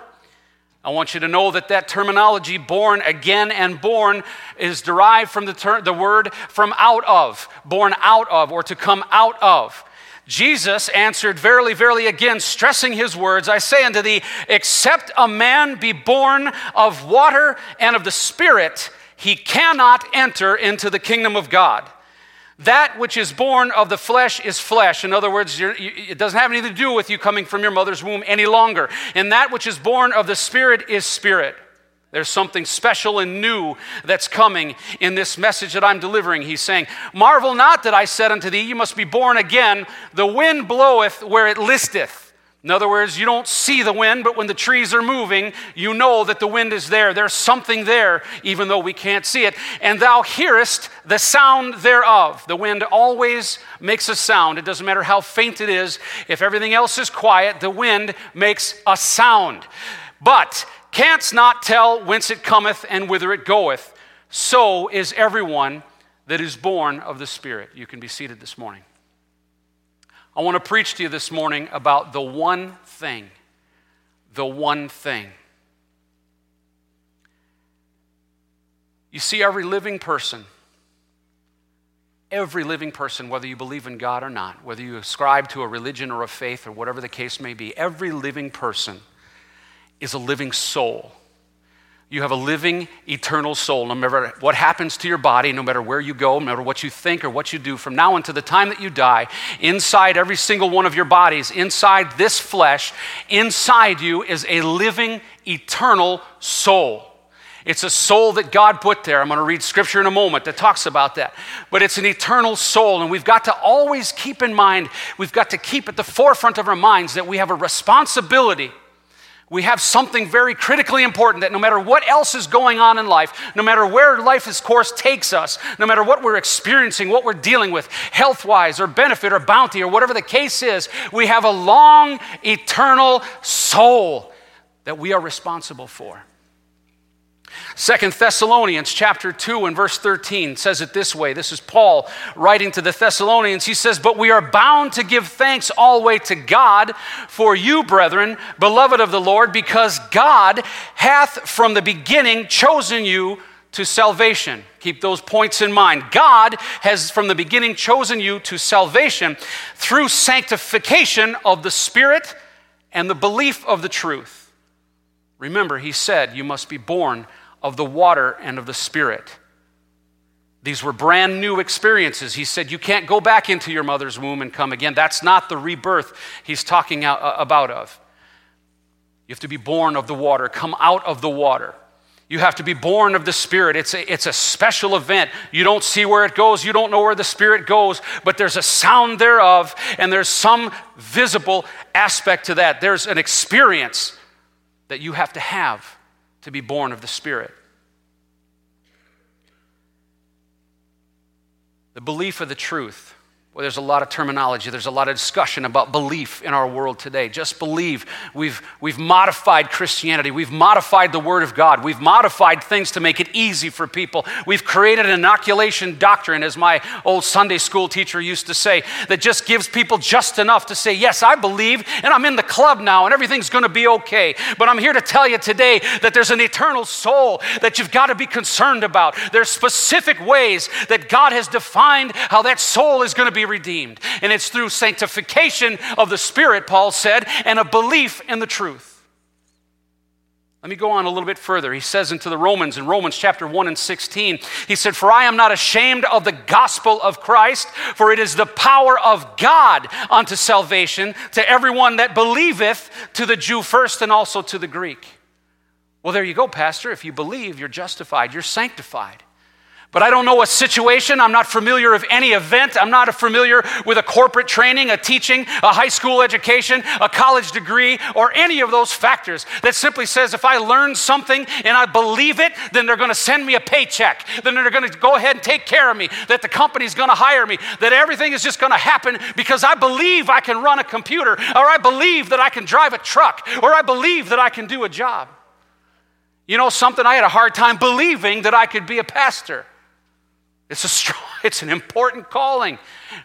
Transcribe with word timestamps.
I 0.87 0.91
want 0.91 1.15
you 1.15 1.21
to 1.21 1.27
know 1.27 1.51
that 1.51 1.67
that 1.67 1.89
terminology, 1.89 2.59
born 2.59 3.01
again 3.01 3.51
and 3.51 3.81
born, 3.81 4.23
is 4.57 4.83
derived 4.83 5.33
from 5.33 5.45
the, 5.45 5.53
ter- 5.53 5.81
the 5.81 5.93
word 5.93 6.33
from 6.49 6.73
out 6.79 7.05
of, 7.07 7.49
born 7.65 7.93
out 7.99 8.31
of, 8.31 8.53
or 8.53 8.63
to 8.63 8.77
come 8.77 9.05
out 9.11 9.35
of. 9.43 9.85
Jesus 10.29 10.89
answered, 10.91 11.41
Verily, 11.41 11.75
verily, 11.75 12.07
again, 12.07 12.39
stressing 12.39 12.93
his 12.93 13.17
words, 13.17 13.49
I 13.49 13.59
say 13.59 13.83
unto 13.83 14.01
thee, 14.01 14.23
except 14.49 15.11
a 15.19 15.27
man 15.27 15.75
be 15.75 15.91
born 15.91 16.53
of 16.73 17.05
water 17.05 17.57
and 17.81 17.97
of 17.97 18.05
the 18.05 18.13
Spirit, 18.13 18.89
he 19.17 19.35
cannot 19.35 20.05
enter 20.13 20.55
into 20.55 20.89
the 20.89 21.01
kingdom 21.01 21.35
of 21.35 21.51
God. 21.51 21.91
That 22.61 22.99
which 22.99 23.17
is 23.17 23.33
born 23.33 23.71
of 23.71 23.91
the 23.91 23.99
flesh 23.99 24.41
is 24.41 24.59
flesh. 24.59 25.05
In 25.05 25.13
other 25.13 25.31
words, 25.31 25.61
you, 25.61 25.75
it 25.79 26.17
doesn't 26.17 26.39
have 26.39 26.51
anything 26.51 26.71
to 26.71 26.77
do 26.77 26.93
with 26.93 27.11
you 27.11 27.19
coming 27.19 27.45
from 27.45 27.63
your 27.63 27.71
mother's 27.71 28.03
womb 28.03 28.23
any 28.27 28.47
longer. 28.47 28.89
And 29.15 29.33
that 29.33 29.53
which 29.53 29.67
is 29.67 29.79
born 29.79 30.13
of 30.13 30.27
the 30.27 30.37
Spirit 30.37 30.89
is 30.89 31.05
spirit. 31.05 31.55
There's 32.13 32.29
something 32.31 32.65
special 32.65 33.19
and 33.19 33.43
new 33.43 33.75
that's 34.05 34.27
coming 34.27 34.75
in 35.01 35.17
this 35.17 35.37
message 35.37 35.75
that 35.75 35.85
I'm 35.85 36.01
delivering. 36.01 36.43
He's 36.43 36.63
saying, 36.63 36.87
Marvel 37.13 37.55
not 37.55 37.83
that 37.83 37.93
I 37.93 38.07
said 38.07 38.33
unto 38.33 38.49
thee, 38.49 38.63
You 38.63 38.75
must 38.75 38.97
be 38.97 39.05
born 39.05 39.37
again. 39.37 39.87
The 40.15 40.27
wind 40.27 40.67
bloweth 40.67 41.23
where 41.23 41.47
it 41.49 41.59
listeth. 41.59 42.26
In 42.67 42.73
other 42.73 42.89
words, 42.89 43.17
you 43.17 43.25
don't 43.25 43.47
see 43.47 43.85
the 43.85 43.93
wind, 43.93 44.25
but 44.25 44.37
when 44.37 44.49
the 44.49 44.53
trees 44.53 44.93
are 44.93 45.01
moving, 45.01 45.53
you 45.77 45.95
know 45.95 46.25
that 46.25 46.41
the 46.41 46.49
wind 46.49 46.73
is 46.73 46.89
there. 46.89 47.15
There's 47.15 47.33
something 47.33 47.85
there, 47.85 48.25
even 48.43 48.67
though 48.67 48.81
we 48.81 48.93
can't 48.93 49.25
see 49.25 49.45
it. 49.45 49.55
And 49.81 50.01
thou 50.01 50.23
hearest 50.23 50.91
the 51.05 51.19
sound 51.19 51.75
thereof. 51.75 52.45
The 52.49 52.57
wind 52.57 52.83
always 52.83 53.61
makes 53.79 54.09
a 54.09 54.17
sound. 54.17 54.59
It 54.59 54.65
doesn't 54.65 54.85
matter 54.85 55.05
how 55.05 55.21
faint 55.21 55.61
it 55.61 55.69
is. 55.69 56.01
If 56.27 56.43
everything 56.43 56.75
else 56.75 56.99
is 56.99 57.09
quiet, 57.09 57.61
the 57.61 57.71
wind 57.71 58.17
makes 58.35 58.75
a 58.85 58.97
sound. 58.97 59.63
But 60.21 60.67
canst 60.91 61.33
not 61.33 61.63
tell 61.63 62.05
whence 62.05 62.33
it 62.33 62.43
cometh 62.43 62.85
and 62.91 63.09
whither 63.09 63.33
it 63.33 63.45
goeth. 63.45 63.97
So 64.29 64.89
is 64.89 65.15
everyone 65.17 65.85
that 66.27 66.41
is 66.41 66.57
born 66.57 66.99
of 66.99 67.21
the 67.21 67.29
Spirit. 67.29 67.71
You 67.77 67.87
can 67.87 68.01
be 68.01 68.09
seated 68.09 68.41
this 68.41 68.59
morning. 68.59 68.83
I 70.37 70.43
want 70.43 70.63
to 70.63 70.69
preach 70.69 70.97
to 70.97 71.03
you 71.03 71.09
this 71.09 71.31
morning 71.31 71.67
about 71.73 72.13
the 72.13 72.21
one 72.21 72.77
thing. 72.85 73.31
The 74.35 74.45
one 74.45 74.91
thing. 74.91 75.29
You 79.11 79.19
see, 79.19 79.43
every 79.43 79.65
living 79.65 79.99
person, 79.99 80.45
every 82.31 82.65
living 82.65 82.93
person, 82.93 83.31
whether 83.31 83.47
you 83.47 83.57
believe 83.57 83.87
in 83.87 83.97
God 83.97 84.23
or 84.23 84.29
not, 84.29 84.63
whether 84.63 84.83
you 84.83 84.99
ascribe 84.99 85.49
to 85.51 85.63
a 85.63 85.67
religion 85.67 86.11
or 86.11 86.23
a 86.23 86.29
faith 86.29 86.67
or 86.67 86.73
whatever 86.73 87.01
the 87.01 87.09
case 87.09 87.41
may 87.41 87.55
be, 87.55 87.75
every 87.75 88.13
living 88.13 88.51
person 88.51 89.01
is 90.01 90.13
a 90.13 90.19
living 90.19 90.53
soul. 90.53 91.13
You 92.09 92.23
have 92.23 92.31
a 92.31 92.37
living, 92.37 92.87
eternal 93.09 93.57
soul. 93.57 93.87
No 93.87 93.95
matter 93.97 94.33
what 94.39 94.55
happens 94.55 94.97
to 94.99 95.09
your 95.09 95.19
body, 95.19 95.51
no 95.51 95.65
matter 95.65 95.83
where 95.83 95.99
you 95.99 96.15
go, 96.15 96.39
no 96.39 96.45
matter 96.45 96.63
what 96.63 96.85
you 96.85 96.91
think 96.91 97.25
or 97.25 97.31
what 97.31 97.53
you 97.53 97.59
do, 97.59 97.77
from 97.77 97.97
now 97.97 98.15
until 98.15 98.33
the 98.33 98.43
time 98.43 98.69
that 98.69 98.81
you 98.81 98.91
die, 98.91 99.27
inside 99.59 100.17
every 100.17 100.37
single 100.37 100.71
one 100.71 100.87
of 100.87 100.95
your 100.95 101.05
bodies, 101.05 101.51
inside 101.51 102.17
this 102.17 102.39
flesh, 102.39 102.93
inside 103.29 104.01
you 104.01 104.23
is 104.23 104.47
a 104.49 104.63
living, 104.63 105.21
eternal 105.49 106.21
soul. 106.39 107.03
It's 107.65 107.83
a 107.83 107.91
soul 107.91 108.35
that 108.35 108.53
God 108.53 108.81
put 108.81 109.03
there. 109.03 109.21
I'm 109.21 109.27
going 109.27 109.39
to 109.39 109.43
read 109.43 109.61
scripture 109.61 110.01
in 110.01 110.07
a 110.07 110.11
moment 110.13 110.45
that 110.45 110.57
talks 110.57 110.87
about 110.87 111.17
that. 111.17 111.35
But 111.73 111.83
it's 111.83 111.99
an 111.99 112.07
eternal 112.07 112.55
soul, 112.55 113.03
and 113.03 113.11
we've 113.11 113.25
got 113.25 113.47
to 113.47 113.59
always 113.59 114.13
keep 114.13 114.43
in 114.43 114.55
mind, 114.55 114.89
we've 115.19 115.33
got 115.33 115.51
to 115.51 115.59
keep 115.59 115.89
at 115.89 115.97
the 115.97 116.05
forefront 116.05 116.59
of 116.59 116.69
our 116.69 116.77
minds 116.77 117.15
that 117.15 117.27
we 117.27 117.39
have 117.39 117.51
a 117.51 117.55
responsibility 117.55 118.71
we 119.49 119.63
have 119.63 119.81
something 119.81 120.29
very 120.29 120.55
critically 120.57 121.05
important 121.05 121.43
that 121.43 121.53
no 121.53 121.59
matter 121.59 121.79
what 121.79 122.07
else 122.09 122.35
is 122.35 122.49
going 122.49 122.81
on 122.81 122.99
in 122.99 123.07
life, 123.07 123.53
no 123.55 123.63
matter 123.63 123.87
where 123.87 124.19
life's 124.19 124.61
course 124.61 124.91
takes 124.93 125.33
us, 125.33 125.59
no 125.79 125.87
matter 125.87 126.03
what 126.03 126.23
we're 126.23 126.37
experiencing, 126.37 127.09
what 127.09 127.25
we're 127.25 127.33
dealing 127.33 127.71
with, 127.71 127.87
health 127.87 128.45
wise 128.45 128.81
or 128.81 128.89
benefit 128.89 129.33
or 129.33 129.39
bounty 129.39 129.83
or 129.83 129.89
whatever 129.89 130.13
the 130.13 130.23
case 130.23 130.65
is, 130.65 130.89
we 131.13 131.27
have 131.27 131.45
a 131.45 131.51
long, 131.51 132.19
eternal 132.43 133.23
soul 133.41 134.33
that 134.83 134.99
we 134.99 135.13
are 135.13 135.21
responsible 135.21 135.87
for. 135.87 136.21
Second 137.75 138.13
Thessalonians 138.15 138.93
chapter 138.93 139.33
2 139.33 139.67
and 139.67 139.77
verse 139.77 139.99
13 139.99 140.57
says 140.57 140.81
it 140.81 140.93
this 140.93 141.15
way. 141.15 141.33
This 141.33 141.53
is 141.53 141.61
Paul 141.61 142.09
writing 142.35 142.71
to 142.73 142.83
the 142.83 142.93
Thessalonians. 142.93 143.67
He 143.67 143.75
says, 143.75 143.99
But 143.99 144.17
we 144.17 144.31
are 144.31 144.41
bound 144.41 144.93
to 144.95 145.05
give 145.05 145.29
thanks 145.29 145.71
always 145.71 146.23
to 146.25 146.35
God 146.35 146.93
for 147.29 147.55
you, 147.55 147.85
brethren, 147.85 148.37
beloved 148.59 149.01
of 149.01 149.11
the 149.11 149.21
Lord, 149.21 149.53
because 149.53 149.99
God 150.11 150.63
hath 150.95 151.49
from 151.49 151.75
the 151.75 151.83
beginning 151.83 152.47
chosen 152.47 153.05
you 153.05 153.39
to 153.73 153.85
salvation. 153.85 154.65
Keep 154.81 155.03
those 155.03 155.21
points 155.21 155.61
in 155.61 155.71
mind. 155.71 156.05
God 156.11 156.57
has 156.81 157.11
from 157.11 157.29
the 157.29 157.35
beginning 157.35 157.75
chosen 157.75 158.21
you 158.21 158.39
to 158.41 158.57
salvation 158.57 159.37
through 159.75 160.09
sanctification 160.09 161.37
of 161.45 161.63
the 161.63 161.71
Spirit 161.71 162.35
and 162.93 163.11
the 163.11 163.15
belief 163.15 163.67
of 163.67 163.83
the 163.83 163.89
truth. 163.91 164.46
Remember, 165.39 165.79
he 165.79 165.93
said, 165.93 166.37
You 166.37 166.45
must 166.45 166.69
be 166.69 166.77
born 166.79 167.27
of 167.63 167.77
the 167.77 167.85
water 167.85 168.37
and 168.41 168.59
of 168.59 168.67
the 168.67 168.75
Spirit. 168.75 169.39
These 170.63 170.83
were 170.83 170.93
brand 170.93 171.41
new 171.41 171.61
experiences. 171.61 172.35
He 172.35 172.45
said, 172.45 172.71
You 172.71 172.79
can't 172.79 173.07
go 173.07 173.21
back 173.21 173.49
into 173.49 173.73
your 173.73 173.85
mother's 173.85 174.19
womb 174.19 174.43
and 174.43 174.53
come 174.53 174.73
again. 174.73 174.95
That's 174.95 175.23
not 175.23 175.49
the 175.49 175.57
rebirth 175.57 176.13
he's 176.43 176.65
talking 176.65 177.05
uh, 177.05 177.35
about 177.39 177.71
of. 177.71 178.01
You 179.29 179.33
have 179.33 179.41
to 179.41 179.49
be 179.49 179.57
born 179.57 179.97
of 179.97 180.07
the 180.07 180.15
water, 180.15 180.49
come 180.49 180.75
out 180.81 181.05
of 181.07 181.21
the 181.21 181.31
water. 181.31 181.75
You 182.29 182.41
have 182.41 182.57
to 182.57 182.65
be 182.65 182.75
born 182.75 183.15
of 183.15 183.25
the 183.25 183.33
Spirit. 183.33 183.77
It's 183.77 183.95
a, 183.95 184.13
it's 184.13 184.27
a 184.27 184.33
special 184.33 184.97
event. 184.97 185.31
You 185.53 185.63
don't 185.63 185.85
see 185.85 186.05
where 186.05 186.25
it 186.25 186.35
goes, 186.35 186.65
you 186.65 186.73
don't 186.73 186.91
know 186.91 187.01
where 187.01 187.15
the 187.15 187.23
Spirit 187.23 187.67
goes, 187.67 188.03
but 188.25 188.37
there's 188.37 188.57
a 188.57 188.63
sound 188.63 189.21
thereof, 189.21 189.75
and 189.99 190.13
there's 190.13 190.29
some 190.29 190.73
visible 190.97 191.65
aspect 191.95 192.47
to 192.47 192.57
that. 192.57 192.81
There's 192.81 193.07
an 193.07 193.19
experience 193.19 194.16
that 194.89 195.01
you 195.01 195.13
have 195.13 195.33
to 195.33 195.41
have 195.41 195.97
to 196.43 196.51
be 196.51 196.61
born 196.61 196.93
of 196.93 197.01
the 197.01 197.07
Spirit. 197.07 197.53
The 201.95 202.01
belief 202.01 202.41
of 202.41 202.49
the 202.49 202.55
truth 202.55 203.16
there's 203.63 203.79
a 203.79 203.81
lot 203.81 204.03
of 204.03 204.11
terminology, 204.11 204.69
there's 204.69 204.87
a 204.87 204.91
lot 204.91 205.09
of 205.09 205.15
discussion 205.15 205.65
about 205.65 205.91
belief 205.91 206.43
in 206.43 206.53
our 206.53 206.69
world 206.69 206.99
today. 206.99 207.31
Just 207.31 207.59
believe. 207.59 208.05
We've, 208.35 208.61
we've 208.83 208.99
modified 208.99 209.71
Christianity, 209.71 210.31
we've 210.31 210.51
modified 210.51 211.13
the 211.13 211.21
Word 211.21 211.43
of 211.43 211.55
God, 211.55 211.83
we've 211.83 212.01
modified 212.01 212.63
things 212.63 212.91
to 212.93 213.01
make 213.01 213.19
it 213.19 213.31
easy 213.33 213.71
for 213.71 213.87
people. 213.87 214.27
We've 214.47 214.63
created 214.63 215.07
an 215.07 215.13
inoculation 215.13 215.99
doctrine, 215.99 216.43
as 216.43 216.59
my 216.59 216.83
old 217.05 217.25
Sunday 217.25 217.57
school 217.57 217.89
teacher 217.89 218.21
used 218.21 218.47
to 218.49 218.55
say, 218.55 218.83
that 219.09 219.21
just 219.23 219.47
gives 219.47 219.69
people 219.69 219.97
just 219.97 220.39
enough 220.39 220.67
to 220.67 220.75
say, 220.75 220.93
Yes, 220.93 221.23
I 221.23 221.35
believe, 221.35 221.83
and 222.03 222.13
I'm 222.13 222.27
in 222.27 222.37
the 222.37 222.43
club 222.43 222.81
now, 222.81 223.07
and 223.07 223.15
everything's 223.15 223.49
going 223.49 223.65
to 223.65 223.71
be 223.71 223.89
okay. 223.89 224.35
But 224.59 224.69
I'm 224.69 224.79
here 224.79 224.93
to 224.93 225.01
tell 225.01 225.27
you 225.27 225.39
today 225.39 225.81
that 226.03 226.13
there's 226.13 226.31
an 226.31 226.43
eternal 226.43 226.85
soul 226.85 227.41
that 227.63 227.79
you've 227.79 227.91
got 227.91 228.07
to 228.07 228.15
be 228.15 228.27
concerned 228.27 228.85
about. 228.85 229.17
There's 229.33 229.49
specific 229.49 230.21
ways 230.21 230.69
that 230.91 231.09
God 231.09 231.33
has 231.33 231.49
defined 231.49 232.13
how 232.15 232.43
that 232.43 232.61
soul 232.61 233.01
is 233.01 233.15
going 233.15 233.29
to 233.29 233.35
be 233.35 233.46
redeemed. 233.47 234.01
And 234.23 234.33
it's 234.33 234.49
through 234.49 234.69
sanctification 234.71 235.79
of 235.97 236.11
the 236.11 236.19
Spirit, 236.19 236.67
Paul 236.67 236.91
said, 236.91 237.27
and 237.45 237.59
a 237.59 237.65
belief 237.65 238.21
in 238.29 238.39
the 238.39 238.47
truth. 238.47 238.97
Let 240.67 240.71
me 240.71 240.77
go 240.77 240.91
on 240.91 241.05
a 241.05 241.11
little 241.11 241.27
bit 241.27 241.39
further. 241.39 241.73
He 241.73 241.79
says 241.79 242.11
into 242.11 242.29
the 242.29 242.37
Romans, 242.37 242.77
in 242.77 242.87
Romans 242.87 243.17
chapter 243.17 243.47
1 243.47 243.69
and 243.69 243.79
16, 243.79 244.41
he 244.67 244.75
said, 244.75 244.97
For 244.97 245.13
I 245.13 245.27
am 245.27 245.37
not 245.37 245.53
ashamed 245.53 246.05
of 246.07 246.25
the 246.25 246.33
gospel 246.33 247.01
of 247.03 247.21
Christ, 247.21 247.69
for 247.95 248.11
it 248.11 248.19
is 248.19 248.35
the 248.35 248.47
power 248.47 248.99
of 248.99 249.37
God 249.37 249.87
unto 250.11 250.35
salvation 250.35 251.15
to 251.33 251.49
everyone 251.49 251.99
that 251.99 252.17
believeth, 252.17 252.91
to 253.13 253.27
the 253.27 253.37
Jew 253.37 253.63
first 253.63 254.03
and 254.03 254.11
also 254.11 254.43
to 254.43 254.59
the 254.59 254.67
Greek. 254.67 255.07
Well, 256.03 256.13
there 256.13 256.25
you 256.25 256.35
go, 256.35 256.49
Pastor. 256.49 256.91
If 256.91 257.05
you 257.05 257.13
believe, 257.13 257.61
you're 257.61 257.69
justified, 257.69 258.33
you're 258.33 258.43
sanctified. 258.43 259.23
But 259.93 260.03
I 260.03 260.11
don't 260.11 260.25
know 260.25 260.43
a 260.43 260.47
situation. 260.47 261.21
I'm 261.21 261.33
not 261.33 261.47
familiar 261.47 261.95
of 261.95 262.05
any 262.11 262.33
event. 262.33 262.77
I'm 262.79 262.91
not 262.91 263.15
familiar 263.15 263.65
with 263.87 263.97
a 263.97 264.03
corporate 264.03 264.49
training, 264.49 264.91
a 264.91 264.97
teaching, 264.97 265.43
a 265.63 265.73
high 265.73 265.89
school 265.89 266.23
education, 266.23 266.83
a 267.01 267.09
college 267.09 267.53
degree, 267.53 267.99
or 268.15 268.31
any 268.35 268.61
of 268.61 268.71
those 268.71 268.93
factors 268.93 269.47
that 269.63 269.75
simply 269.75 270.05
says 270.05 270.35
if 270.35 270.45
I 270.45 270.59
learn 270.59 270.95
something 270.97 271.47
and 271.65 271.77
I 271.77 271.87
believe 271.87 272.41
it, 272.41 272.53
then 272.73 272.85
they're 272.85 272.97
going 272.97 273.11
to 273.11 273.15
send 273.15 273.47
me 273.47 273.55
a 273.55 273.61
paycheck. 273.61 274.27
Then 274.43 274.55
they're 274.55 274.71
going 274.71 274.91
to 274.91 274.99
go 274.99 275.15
ahead 275.15 275.37
and 275.37 275.43
take 275.43 275.67
care 275.67 275.91
of 275.91 275.97
me. 275.97 276.09
That 276.29 276.43
the 276.43 276.49
company's 276.49 276.95
going 276.95 277.09
to 277.09 277.15
hire 277.15 277.47
me. 277.47 277.57
That 277.81 277.93
everything 277.93 278.33
is 278.33 278.43
just 278.43 278.59
going 278.59 278.73
to 278.73 278.79
happen 278.79 279.19
because 279.37 279.65
I 279.65 279.77
believe 279.77 280.29
I 280.29 280.41
can 280.41 280.63
run 280.63 280.79
a 280.79 280.85
computer, 280.85 281.33
or 281.33 281.39
I 281.71 281.79
believe 281.81 282.31
that 282.31 282.41
I 282.41 282.51
can 282.51 282.65
drive 282.65 282.93
a 282.93 282.99
truck, 282.99 283.49
or 283.63 283.73
I 283.73 283.83
believe 283.83 284.29
that 284.31 284.41
I 284.41 284.51
can 284.51 284.67
do 284.67 284.85
a 284.85 284.89
job. 284.89 285.29
You 286.47 286.59
know 286.59 286.69
something? 286.69 287.07
I 287.07 287.15
had 287.15 287.25
a 287.25 287.29
hard 287.29 287.55
time 287.55 287.77
believing 287.77 288.43
that 288.43 288.53
I 288.53 288.67
could 288.67 288.87
be 288.87 288.99
a 288.99 289.05
pastor. 289.05 289.65
It's, 290.69 290.85
a 290.85 290.89
strong, 290.89 291.23
it's 291.45 291.63
an 291.63 291.71
important 291.71 292.31
calling. 292.31 292.79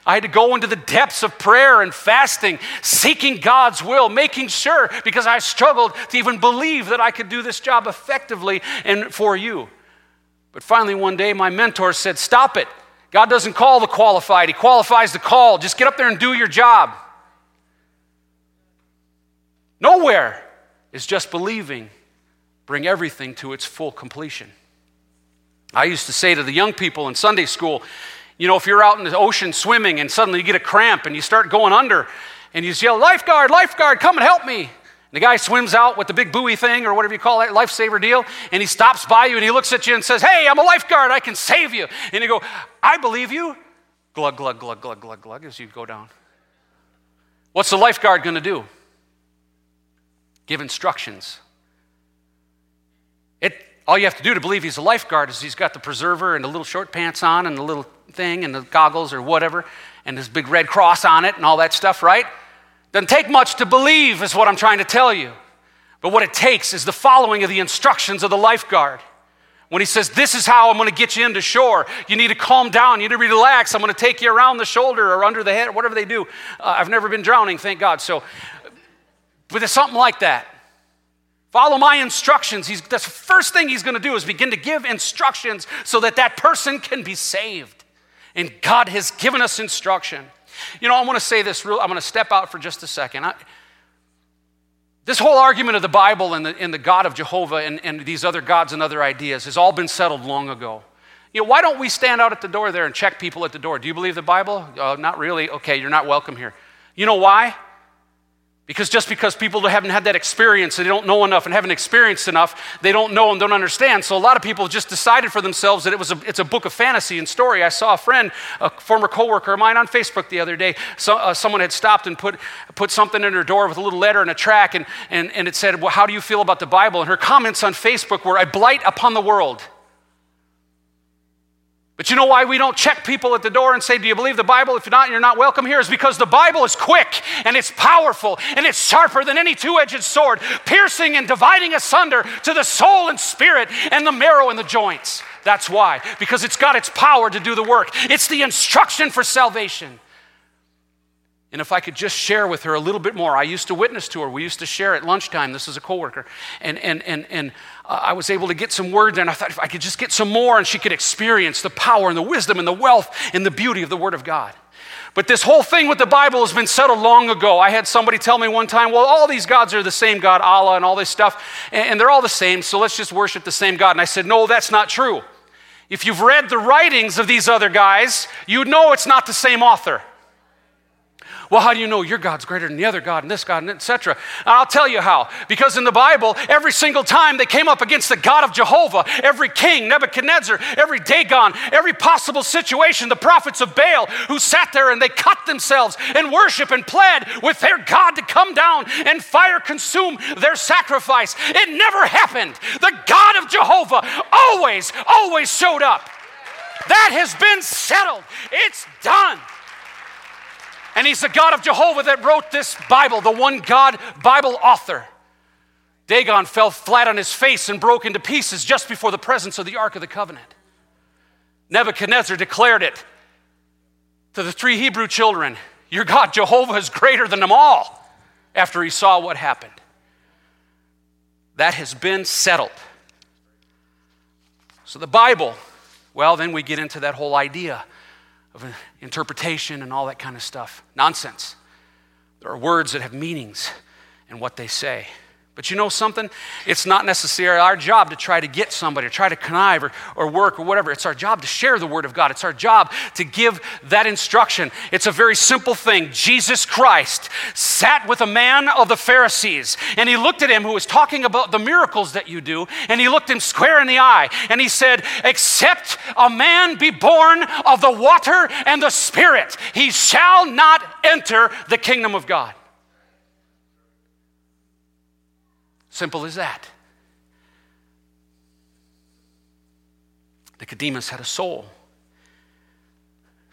I 0.05 0.15
had 0.15 0.23
to 0.23 0.29
go 0.29 0.55
into 0.55 0.67
the 0.67 0.75
depths 0.75 1.23
of 1.23 1.37
prayer 1.37 1.81
and 1.81 1.93
fasting, 1.93 2.59
seeking 2.81 3.37
God's 3.37 3.83
will, 3.83 4.09
making 4.09 4.49
sure, 4.49 4.89
because 5.03 5.25
I 5.25 5.39
struggled 5.39 5.93
to 6.09 6.17
even 6.17 6.39
believe 6.39 6.89
that 6.89 7.01
I 7.01 7.11
could 7.11 7.29
do 7.29 7.41
this 7.41 7.59
job 7.59 7.87
effectively 7.87 8.61
and 8.85 9.13
for 9.13 9.35
you. 9.35 9.69
But 10.51 10.63
finally, 10.63 10.95
one 10.95 11.15
day, 11.15 11.33
my 11.33 11.49
mentor 11.49 11.93
said, 11.93 12.17
Stop 12.17 12.57
it. 12.57 12.67
God 13.09 13.29
doesn't 13.29 13.53
call 13.53 13.79
the 13.79 13.87
qualified, 13.87 14.49
He 14.49 14.53
qualifies 14.53 15.13
the 15.13 15.19
call. 15.19 15.57
Just 15.57 15.77
get 15.77 15.87
up 15.87 15.97
there 15.97 16.09
and 16.09 16.19
do 16.19 16.33
your 16.33 16.47
job. 16.47 16.91
Nowhere 19.79 20.47
is 20.91 21.05
just 21.07 21.31
believing 21.31 21.89
bring 22.67 22.87
everything 22.87 23.35
to 23.35 23.51
its 23.51 23.65
full 23.65 23.91
completion. 23.91 24.49
I 25.73 25.85
used 25.85 26.05
to 26.07 26.13
say 26.13 26.35
to 26.35 26.43
the 26.43 26.51
young 26.51 26.73
people 26.73 27.07
in 27.07 27.15
Sunday 27.15 27.45
school, 27.45 27.81
you 28.37 28.47
know, 28.47 28.55
if 28.55 28.65
you're 28.65 28.83
out 28.83 28.97
in 28.97 29.03
the 29.03 29.17
ocean 29.17 29.53
swimming 29.53 29.99
and 29.99 30.11
suddenly 30.11 30.39
you 30.39 30.45
get 30.45 30.55
a 30.55 30.59
cramp 30.59 31.05
and 31.05 31.15
you 31.15 31.21
start 31.21 31.49
going 31.49 31.73
under 31.73 32.07
and 32.53 32.65
you 32.65 32.73
yell, 32.73 32.99
lifeguard, 32.99 33.51
lifeguard, 33.51 33.99
come 33.99 34.17
and 34.17 34.25
help 34.25 34.45
me. 34.45 34.61
And 34.63 34.69
the 35.11 35.19
guy 35.19 35.37
swims 35.37 35.73
out 35.73 35.97
with 35.97 36.07
the 36.07 36.13
big 36.13 36.31
buoy 36.31 36.55
thing 36.55 36.85
or 36.85 36.93
whatever 36.93 37.13
you 37.13 37.19
call 37.19 37.39
that 37.39 37.49
lifesaver 37.49 38.01
deal, 38.01 38.25
and 38.51 38.61
he 38.61 38.67
stops 38.67 39.05
by 39.05 39.25
you 39.27 39.35
and 39.35 39.43
he 39.43 39.51
looks 39.51 39.73
at 39.73 39.85
you 39.85 39.93
and 39.93 40.03
says, 40.03 40.21
Hey, 40.21 40.47
I'm 40.49 40.57
a 40.57 40.63
lifeguard, 40.63 41.11
I 41.11 41.19
can 41.19 41.35
save 41.35 41.73
you. 41.73 41.87
And 42.11 42.23
you 42.23 42.29
go, 42.29 42.41
I 42.81 42.97
believe 42.97 43.31
you. 43.31 43.55
Glug, 44.13 44.37
glug, 44.37 44.59
glug, 44.59 44.81
glug, 44.81 44.99
glug, 44.99 45.21
glug, 45.21 45.45
as 45.45 45.59
you 45.59 45.67
go 45.67 45.85
down. 45.85 46.09
What's 47.53 47.69
the 47.69 47.77
lifeguard 47.77 48.23
going 48.23 48.35
to 48.35 48.41
do? 48.41 48.65
Give 50.45 50.61
instructions. 50.61 51.39
All 53.87 53.97
you 53.97 54.05
have 54.05 54.17
to 54.17 54.23
do 54.23 54.33
to 54.33 54.39
believe 54.39 54.63
he's 54.63 54.77
a 54.77 54.81
lifeguard 54.81 55.29
is 55.29 55.41
he's 55.41 55.55
got 55.55 55.73
the 55.73 55.79
preserver 55.79 56.35
and 56.35 56.43
the 56.43 56.47
little 56.47 56.63
short 56.63 56.91
pants 56.91 57.23
on 57.23 57.47
and 57.47 57.57
the 57.57 57.63
little 57.63 57.85
thing 58.11 58.43
and 58.43 58.53
the 58.53 58.61
goggles 58.61 59.13
or 59.13 59.21
whatever 59.21 59.65
and 60.05 60.17
this 60.17 60.27
big 60.27 60.47
red 60.47 60.67
cross 60.67 61.05
on 61.05 61.25
it 61.25 61.35
and 61.35 61.45
all 61.45 61.57
that 61.57 61.73
stuff, 61.73 62.03
right? 62.03 62.25
Doesn't 62.91 63.09
take 63.09 63.29
much 63.29 63.55
to 63.55 63.65
believe, 63.65 64.21
is 64.21 64.35
what 64.35 64.47
I'm 64.47 64.55
trying 64.55 64.79
to 64.79 64.83
tell 64.83 65.13
you. 65.13 65.31
But 66.01 66.11
what 66.11 66.23
it 66.23 66.33
takes 66.33 66.73
is 66.73 66.83
the 66.83 66.91
following 66.91 67.43
of 67.43 67.49
the 67.49 67.59
instructions 67.59 68.23
of 68.23 68.29
the 68.29 68.37
lifeguard. 68.37 68.99
When 69.69 69.81
he 69.81 69.85
says, 69.85 70.09
This 70.09 70.35
is 70.35 70.45
how 70.45 70.69
I'm 70.69 70.77
going 70.77 70.89
to 70.89 70.95
get 70.95 71.15
you 71.15 71.25
into 71.25 71.39
shore, 71.39 71.85
you 72.09 72.17
need 72.17 72.27
to 72.27 72.35
calm 72.35 72.71
down, 72.71 72.99
you 72.99 73.07
need 73.07 73.15
to 73.15 73.17
relax. 73.17 73.73
I'm 73.73 73.81
going 73.81 73.93
to 73.93 73.99
take 73.99 74.21
you 74.21 74.33
around 74.33 74.57
the 74.57 74.65
shoulder 74.65 75.13
or 75.13 75.23
under 75.23 75.43
the 75.43 75.53
head, 75.53 75.69
or 75.69 75.71
whatever 75.71 75.95
they 75.95 76.05
do. 76.05 76.23
Uh, 76.59 76.75
I've 76.77 76.89
never 76.89 77.07
been 77.07 77.21
drowning, 77.21 77.57
thank 77.57 77.79
God. 77.79 78.01
So, 78.01 78.23
but 79.47 79.63
it's 79.63 79.71
something 79.71 79.97
like 79.97 80.19
that. 80.19 80.47
Follow 81.51 81.77
my 81.77 81.97
instructions. 81.97 82.67
He's, 82.67 82.81
the 82.81 82.97
first 82.97 83.53
thing 83.53 83.67
he's 83.67 83.83
going 83.83 83.95
to 83.95 83.99
do 83.99 84.15
is 84.15 84.23
begin 84.23 84.51
to 84.51 84.57
give 84.57 84.85
instructions 84.85 85.67
so 85.83 85.99
that 85.99 86.15
that 86.15 86.37
person 86.37 86.79
can 86.79 87.03
be 87.03 87.13
saved. 87.13 87.83
And 88.35 88.51
God 88.61 88.87
has 88.87 89.11
given 89.11 89.41
us 89.41 89.59
instruction. 89.59 90.25
You 90.79 90.87
know, 90.87 90.95
I 90.95 91.03
want 91.03 91.19
to 91.19 91.25
say 91.25 91.41
this 91.41 91.65
real, 91.65 91.79
I'm 91.79 91.87
going 91.87 91.99
to 91.99 92.05
step 92.05 92.31
out 92.31 92.51
for 92.51 92.57
just 92.57 92.83
a 92.83 92.87
second. 92.87 93.25
I, 93.25 93.33
this 95.03 95.19
whole 95.19 95.37
argument 95.37 95.75
of 95.75 95.81
the 95.81 95.89
Bible 95.89 96.35
and 96.35 96.45
the, 96.45 96.57
and 96.57 96.73
the 96.73 96.77
God 96.77 97.05
of 97.05 97.15
Jehovah 97.15 97.55
and, 97.55 97.83
and 97.83 98.05
these 98.05 98.23
other 98.23 98.39
gods 98.39 98.71
and 98.71 98.81
other 98.81 99.03
ideas 99.03 99.43
has 99.43 99.57
all 99.57 99.73
been 99.73 99.89
settled 99.89 100.23
long 100.23 100.47
ago. 100.47 100.83
You 101.33 101.41
know, 101.41 101.47
why 101.47 101.61
don't 101.61 101.79
we 101.79 101.89
stand 101.89 102.21
out 102.21 102.31
at 102.31 102.39
the 102.39 102.47
door 102.47 102.71
there 102.71 102.85
and 102.85 102.95
check 102.95 103.19
people 103.19 103.43
at 103.43 103.51
the 103.51 103.59
door? 103.59 103.77
Do 103.77 103.89
you 103.89 103.93
believe 103.93 104.15
the 104.15 104.21
Bible? 104.21 104.69
Uh, 104.79 104.95
not 104.97 105.17
really. 105.17 105.49
Okay, 105.49 105.77
you're 105.77 105.89
not 105.89 106.07
welcome 106.07 106.37
here. 106.37 106.53
You 106.95 107.05
know 107.05 107.15
why? 107.15 107.55
Because 108.71 108.87
just 108.87 109.09
because 109.09 109.35
people 109.35 109.67
haven't 109.67 109.89
had 109.89 110.05
that 110.05 110.15
experience, 110.15 110.79
and 110.79 110.85
they 110.85 110.89
don't 110.89 111.05
know 111.05 111.25
enough 111.25 111.43
and 111.43 111.53
haven't 111.53 111.71
experienced 111.71 112.29
enough, 112.29 112.79
they 112.81 112.93
don't 112.93 113.13
know 113.13 113.31
and 113.31 113.37
don't 113.37 113.51
understand. 113.51 114.05
So 114.05 114.15
a 114.15 114.17
lot 114.17 114.37
of 114.37 114.41
people 114.41 114.69
just 114.69 114.87
decided 114.87 115.29
for 115.33 115.41
themselves 115.41 115.83
that 115.83 115.91
it 115.91 115.99
was 115.99 116.09
a, 116.13 116.17
it's 116.25 116.39
a 116.39 116.45
book 116.45 116.63
of 116.63 116.71
fantasy 116.71 117.19
and 117.19 117.27
story. 117.27 117.65
I 117.65 117.67
saw 117.67 117.95
a 117.95 117.97
friend, 117.97 118.31
a 118.61 118.69
former 118.69 119.09
coworker 119.09 119.51
of 119.51 119.59
mine 119.59 119.75
on 119.75 119.87
Facebook 119.87 120.29
the 120.29 120.39
other 120.39 120.55
day. 120.55 120.75
So, 120.95 121.17
uh, 121.17 121.33
someone 121.33 121.59
had 121.59 121.73
stopped 121.73 122.07
and 122.07 122.17
put, 122.17 122.37
put 122.75 122.91
something 122.91 123.21
in 123.25 123.33
her 123.33 123.43
door 123.43 123.67
with 123.67 123.75
a 123.75 123.81
little 123.81 123.99
letter 123.99 124.21
and 124.21 124.31
a 124.31 124.33
track, 124.33 124.73
and, 124.73 124.85
and, 125.09 125.33
and 125.33 125.49
it 125.49 125.55
said, 125.57 125.81
Well, 125.81 125.91
how 125.91 126.05
do 126.05 126.13
you 126.13 126.21
feel 126.21 126.39
about 126.39 126.61
the 126.61 126.65
Bible? 126.65 127.01
And 127.01 127.09
her 127.09 127.17
comments 127.17 127.65
on 127.65 127.73
Facebook 127.73 128.23
were, 128.23 128.37
I 128.37 128.45
blight 128.45 128.83
upon 128.85 129.13
the 129.13 129.21
world. 129.21 129.61
But 132.01 132.09
you 132.09 132.15
know 132.15 132.25
why 132.25 132.45
we 132.45 132.57
don't 132.57 132.75
check 132.75 133.05
people 133.05 133.35
at 133.35 133.43
the 133.43 133.51
door 133.51 133.75
and 133.75 133.83
say, 133.83 133.99
Do 133.99 134.07
you 134.07 134.15
believe 134.15 134.35
the 134.35 134.43
Bible? 134.43 134.75
If 134.75 134.87
you're 134.87 134.89
not, 134.89 135.11
you're 135.11 135.19
not 135.19 135.37
welcome 135.37 135.67
here, 135.67 135.79
is 135.79 135.87
because 135.87 136.17
the 136.17 136.25
Bible 136.25 136.63
is 136.63 136.75
quick 136.75 137.21
and 137.45 137.55
it's 137.55 137.71
powerful 137.77 138.39
and 138.57 138.65
it's 138.65 138.83
sharper 138.83 139.23
than 139.23 139.37
any 139.37 139.53
two 139.53 139.77
edged 139.79 140.01
sword, 140.01 140.39
piercing 140.65 141.15
and 141.15 141.27
dividing 141.27 141.75
asunder 141.75 142.25
to 142.41 142.55
the 142.55 142.63
soul 142.63 143.09
and 143.09 143.19
spirit 143.19 143.69
and 143.91 144.07
the 144.07 144.11
marrow 144.11 144.49
and 144.49 144.57
the 144.57 144.63
joints. 144.63 145.21
That's 145.43 145.69
why, 145.69 146.01
because 146.17 146.43
it's 146.43 146.57
got 146.57 146.75
its 146.75 146.89
power 146.95 147.29
to 147.29 147.39
do 147.39 147.53
the 147.53 147.61
work. 147.61 147.91
It's 148.09 148.27
the 148.27 148.41
instruction 148.41 149.11
for 149.11 149.21
salvation. 149.21 149.99
And 151.51 151.59
if 151.59 151.71
I 151.71 151.81
could 151.81 151.95
just 151.95 152.17
share 152.17 152.47
with 152.47 152.63
her 152.63 152.73
a 152.73 152.79
little 152.79 152.99
bit 152.99 153.13
more, 153.13 153.35
I 153.35 153.43
used 153.43 153.67
to 153.67 153.75
witness 153.75 154.07
to 154.09 154.21
her. 154.21 154.29
We 154.29 154.41
used 154.41 154.59
to 154.59 154.65
share 154.65 154.95
at 154.95 155.03
lunchtime. 155.03 155.51
This 155.51 155.67
is 155.67 155.75
a 155.75 155.81
coworker, 155.81 156.25
and 156.61 156.79
and 156.79 157.03
and 157.03 157.27
and 157.29 157.51
I 157.85 158.13
was 158.13 158.29
able 158.29 158.47
to 158.47 158.53
get 158.53 158.71
some 158.71 158.91
words, 158.91 159.17
and 159.17 159.29
I 159.29 159.33
thought 159.33 159.49
if 159.49 159.59
I 159.59 159.67
could 159.67 159.81
just 159.81 159.97
get 159.97 160.11
some 160.11 160.29
more, 160.29 160.57
and 160.57 160.67
she 160.67 160.79
could 160.79 160.91
experience 160.91 161.61
the 161.61 161.69
power 161.69 162.09
and 162.09 162.17
the 162.17 162.21
wisdom 162.21 162.59
and 162.59 162.67
the 162.67 162.73
wealth 162.73 163.13
and 163.33 163.45
the 163.45 163.51
beauty 163.51 163.81
of 163.81 163.89
the 163.89 163.97
Word 163.97 164.13
of 164.13 164.23
God. 164.23 164.53
But 165.13 165.27
this 165.27 165.43
whole 165.43 165.63
thing 165.63 165.89
with 165.89 165.97
the 165.97 166.05
Bible 166.05 166.39
has 166.39 166.53
been 166.53 166.67
settled 166.67 166.99
long 166.99 167.29
ago. 167.29 167.59
I 167.59 167.69
had 167.69 167.85
somebody 167.85 168.17
tell 168.17 168.37
me 168.37 168.47
one 168.47 168.67
time, 168.67 168.91
well, 168.91 169.05
all 169.05 169.27
these 169.27 169.45
gods 169.45 169.73
are 169.73 169.83
the 169.83 169.91
same 169.91 170.19
God, 170.19 170.39
Allah, 170.41 170.77
and 170.77 170.85
all 170.85 170.95
this 170.95 171.09
stuff, 171.09 171.67
and, 171.71 171.89
and 171.89 171.99
they're 171.99 172.09
all 172.09 172.21
the 172.21 172.29
same, 172.29 172.61
so 172.61 172.79
let's 172.79 172.95
just 172.95 173.11
worship 173.11 173.43
the 173.43 173.51
same 173.51 173.75
God. 173.75 173.91
And 173.91 174.01
I 174.01 174.05
said, 174.05 174.25
no, 174.25 174.47
that's 174.47 174.71
not 174.71 174.87
true. 174.87 175.21
If 175.89 176.05
you've 176.05 176.21
read 176.21 176.49
the 176.49 176.57
writings 176.57 177.19
of 177.19 177.27
these 177.27 177.49
other 177.49 177.67
guys, 177.67 178.29
you'd 178.47 178.69
know 178.69 178.93
it's 178.93 179.07
not 179.07 179.25
the 179.25 179.33
same 179.33 179.61
author. 179.61 180.01
Well, 181.49 181.61
how 181.61 181.73
do 181.73 181.79
you 181.79 181.87
know 181.87 182.01
your 182.01 182.17
God's 182.17 182.45
greater 182.45 182.67
than 182.67 182.77
the 182.77 182.85
other 182.85 183.01
God 183.01 183.23
and 183.23 183.31
this 183.31 183.43
God 183.43 183.63
and 183.63 183.69
etc.? 183.69 184.17
I'll 184.45 184.65
tell 184.65 184.87
you 184.87 185.01
how. 185.01 185.29
Because 185.47 185.77
in 185.77 185.83
the 185.83 185.91
Bible, 185.91 186.35
every 186.47 186.71
single 186.71 187.03
time 187.03 187.37
they 187.37 187.45
came 187.45 187.67
up 187.67 187.81
against 187.81 188.09
the 188.09 188.17
God 188.17 188.43
of 188.43 188.53
Jehovah, 188.53 189.03
every 189.23 189.49
king, 189.49 189.87
Nebuchadnezzar, 189.87 190.59
every 190.77 190.99
Dagon, 190.99 191.53
every 191.71 191.93
possible 191.93 192.43
situation, 192.43 193.09
the 193.09 193.15
prophets 193.15 193.61
of 193.61 193.75
Baal 193.75 194.05
who 194.27 194.39
sat 194.39 194.69
there 194.73 194.91
and 194.91 195.01
they 195.01 195.09
cut 195.09 195.45
themselves 195.45 195.97
and 196.15 196.31
worship 196.31 196.71
and 196.71 196.85
pled 196.85 197.27
with 197.43 197.59
their 197.59 197.77
God 197.77 198.11
to 198.11 198.21
come 198.21 198.53
down 198.53 198.85
and 199.05 199.23
fire 199.23 199.59
consume 199.59 200.17
their 200.37 200.55
sacrifice. 200.55 201.35
It 201.49 201.69
never 201.77 202.05
happened. 202.05 202.55
The 202.79 202.93
God 203.05 203.43
of 203.43 203.49
Jehovah 203.49 204.03
always, 204.31 204.91
always 205.05 205.51
showed 205.51 205.81
up. 205.81 206.09
That 206.87 207.09
has 207.13 207.35
been 207.35 207.61
settled. 207.61 208.23
It's 208.51 208.85
done. 209.01 209.39
And 210.95 211.07
he's 211.07 211.21
the 211.21 211.29
God 211.29 211.53
of 211.53 211.61
Jehovah 211.61 212.03
that 212.03 212.23
wrote 212.23 212.51
this 212.51 212.75
Bible, 212.89 213.21
the 213.21 213.31
one 213.31 213.59
God 213.59 213.97
Bible 214.23 214.57
author. 214.63 215.05
Dagon 216.07 216.45
fell 216.45 216.71
flat 216.71 217.07
on 217.07 217.15
his 217.15 217.31
face 217.31 217.69
and 217.69 217.79
broke 217.79 218.05
into 218.05 218.19
pieces 218.19 218.65
just 218.65 218.89
before 218.89 219.11
the 219.11 219.17
presence 219.17 219.57
of 219.57 219.65
the 219.65 219.77
Ark 219.77 219.95
of 219.95 220.01
the 220.01 220.07
Covenant. 220.07 220.53
Nebuchadnezzar 221.69 222.35
declared 222.35 222.83
it 222.83 223.03
to 224.33 224.43
the 224.43 224.51
three 224.51 224.77
Hebrew 224.77 225.07
children 225.07 225.57
Your 225.89 226.05
God, 226.05 226.33
Jehovah, 226.33 226.73
is 226.73 226.89
greater 226.89 227.27
than 227.27 227.39
them 227.39 227.51
all, 227.51 228.05
after 228.55 228.83
he 228.83 228.89
saw 228.89 229.19
what 229.19 229.37
happened. 229.37 229.73
That 231.55 231.73
has 231.75 231.93
been 231.93 232.25
settled. 232.25 232.71
So 234.83 234.99
the 234.99 235.07
Bible, 235.07 235.53
well, 236.13 236.35
then 236.35 236.51
we 236.51 236.63
get 236.63 236.79
into 236.79 237.01
that 237.01 237.15
whole 237.15 237.35
idea 237.35 237.85
of 238.53 238.65
interpretation 238.99 239.81
and 239.81 239.93
all 239.93 240.05
that 240.07 240.19
kind 240.19 240.35
of 240.35 240.43
stuff. 240.43 240.83
Nonsense. 240.95 241.55
There 242.41 242.51
are 242.51 242.57
words 242.57 242.93
that 242.93 243.01
have 243.01 243.13
meanings 243.13 243.69
in 244.29 244.39
what 244.39 244.55
they 244.55 244.67
say. 244.67 245.07
But 245.53 245.69
you 245.69 245.75
know 245.75 245.89
something? 245.89 246.29
It's 246.65 246.85
not 246.85 247.05
necessarily 247.05 247.59
our 247.59 247.75
job 247.75 248.09
to 248.11 248.15
try 248.15 248.39
to 248.39 248.47
get 248.47 248.71
somebody 248.71 249.07
or 249.07 249.09
try 249.09 249.27
to 249.27 249.35
connive 249.35 249.83
or, 249.83 249.91
or 250.15 250.29
work 250.29 250.57
or 250.59 250.65
whatever. 250.65 250.91
It's 250.91 251.05
our 251.05 251.13
job 251.13 251.41
to 251.41 251.47
share 251.47 251.77
the 251.77 251.85
Word 251.85 252.05
of 252.05 252.13
God. 252.13 252.31
It's 252.31 252.45
our 252.45 252.53
job 252.53 252.89
to 253.15 253.25
give 253.25 253.59
that 253.83 254.07
instruction. 254.07 254.71
It's 254.93 255.07
a 255.07 255.11
very 255.11 255.35
simple 255.35 255.75
thing. 255.75 256.09
Jesus 256.13 256.65
Christ 256.65 257.29
sat 257.53 258.07
with 258.07 258.21
a 258.21 258.25
man 258.25 258.69
of 258.69 258.87
the 258.87 258.95
Pharisees 258.95 259.75
and 259.97 260.07
he 260.07 260.15
looked 260.15 260.41
at 260.41 260.49
him 260.49 260.63
who 260.63 260.71
was 260.71 260.85
talking 260.85 261.25
about 261.25 261.51
the 261.51 261.59
miracles 261.59 262.13
that 262.13 262.29
you 262.29 262.39
do 262.39 262.65
and 262.87 263.01
he 263.01 263.09
looked 263.09 263.29
him 263.29 263.41
square 263.41 263.81
in 263.81 263.87
the 263.87 263.99
eye 263.99 264.29
and 264.49 264.61
he 264.61 264.69
said, 264.69 265.03
Except 265.25 265.97
a 266.15 266.29
man 266.29 266.77
be 266.77 266.91
born 266.91 267.43
of 267.65 267.81
the 267.81 267.91
water 267.91 268.47
and 268.65 268.81
the 268.81 268.89
Spirit, 268.89 269.57
he 269.73 269.91
shall 269.91 270.49
not 270.49 270.81
enter 271.03 271.51
the 271.67 271.77
kingdom 271.77 272.15
of 272.15 272.25
God. 272.25 272.55
Simple 276.01 276.25
as 276.25 276.33
that. 276.33 276.67
Nicodemus 280.59 281.09
had 281.09 281.19
a 281.19 281.23
soul. 281.23 281.65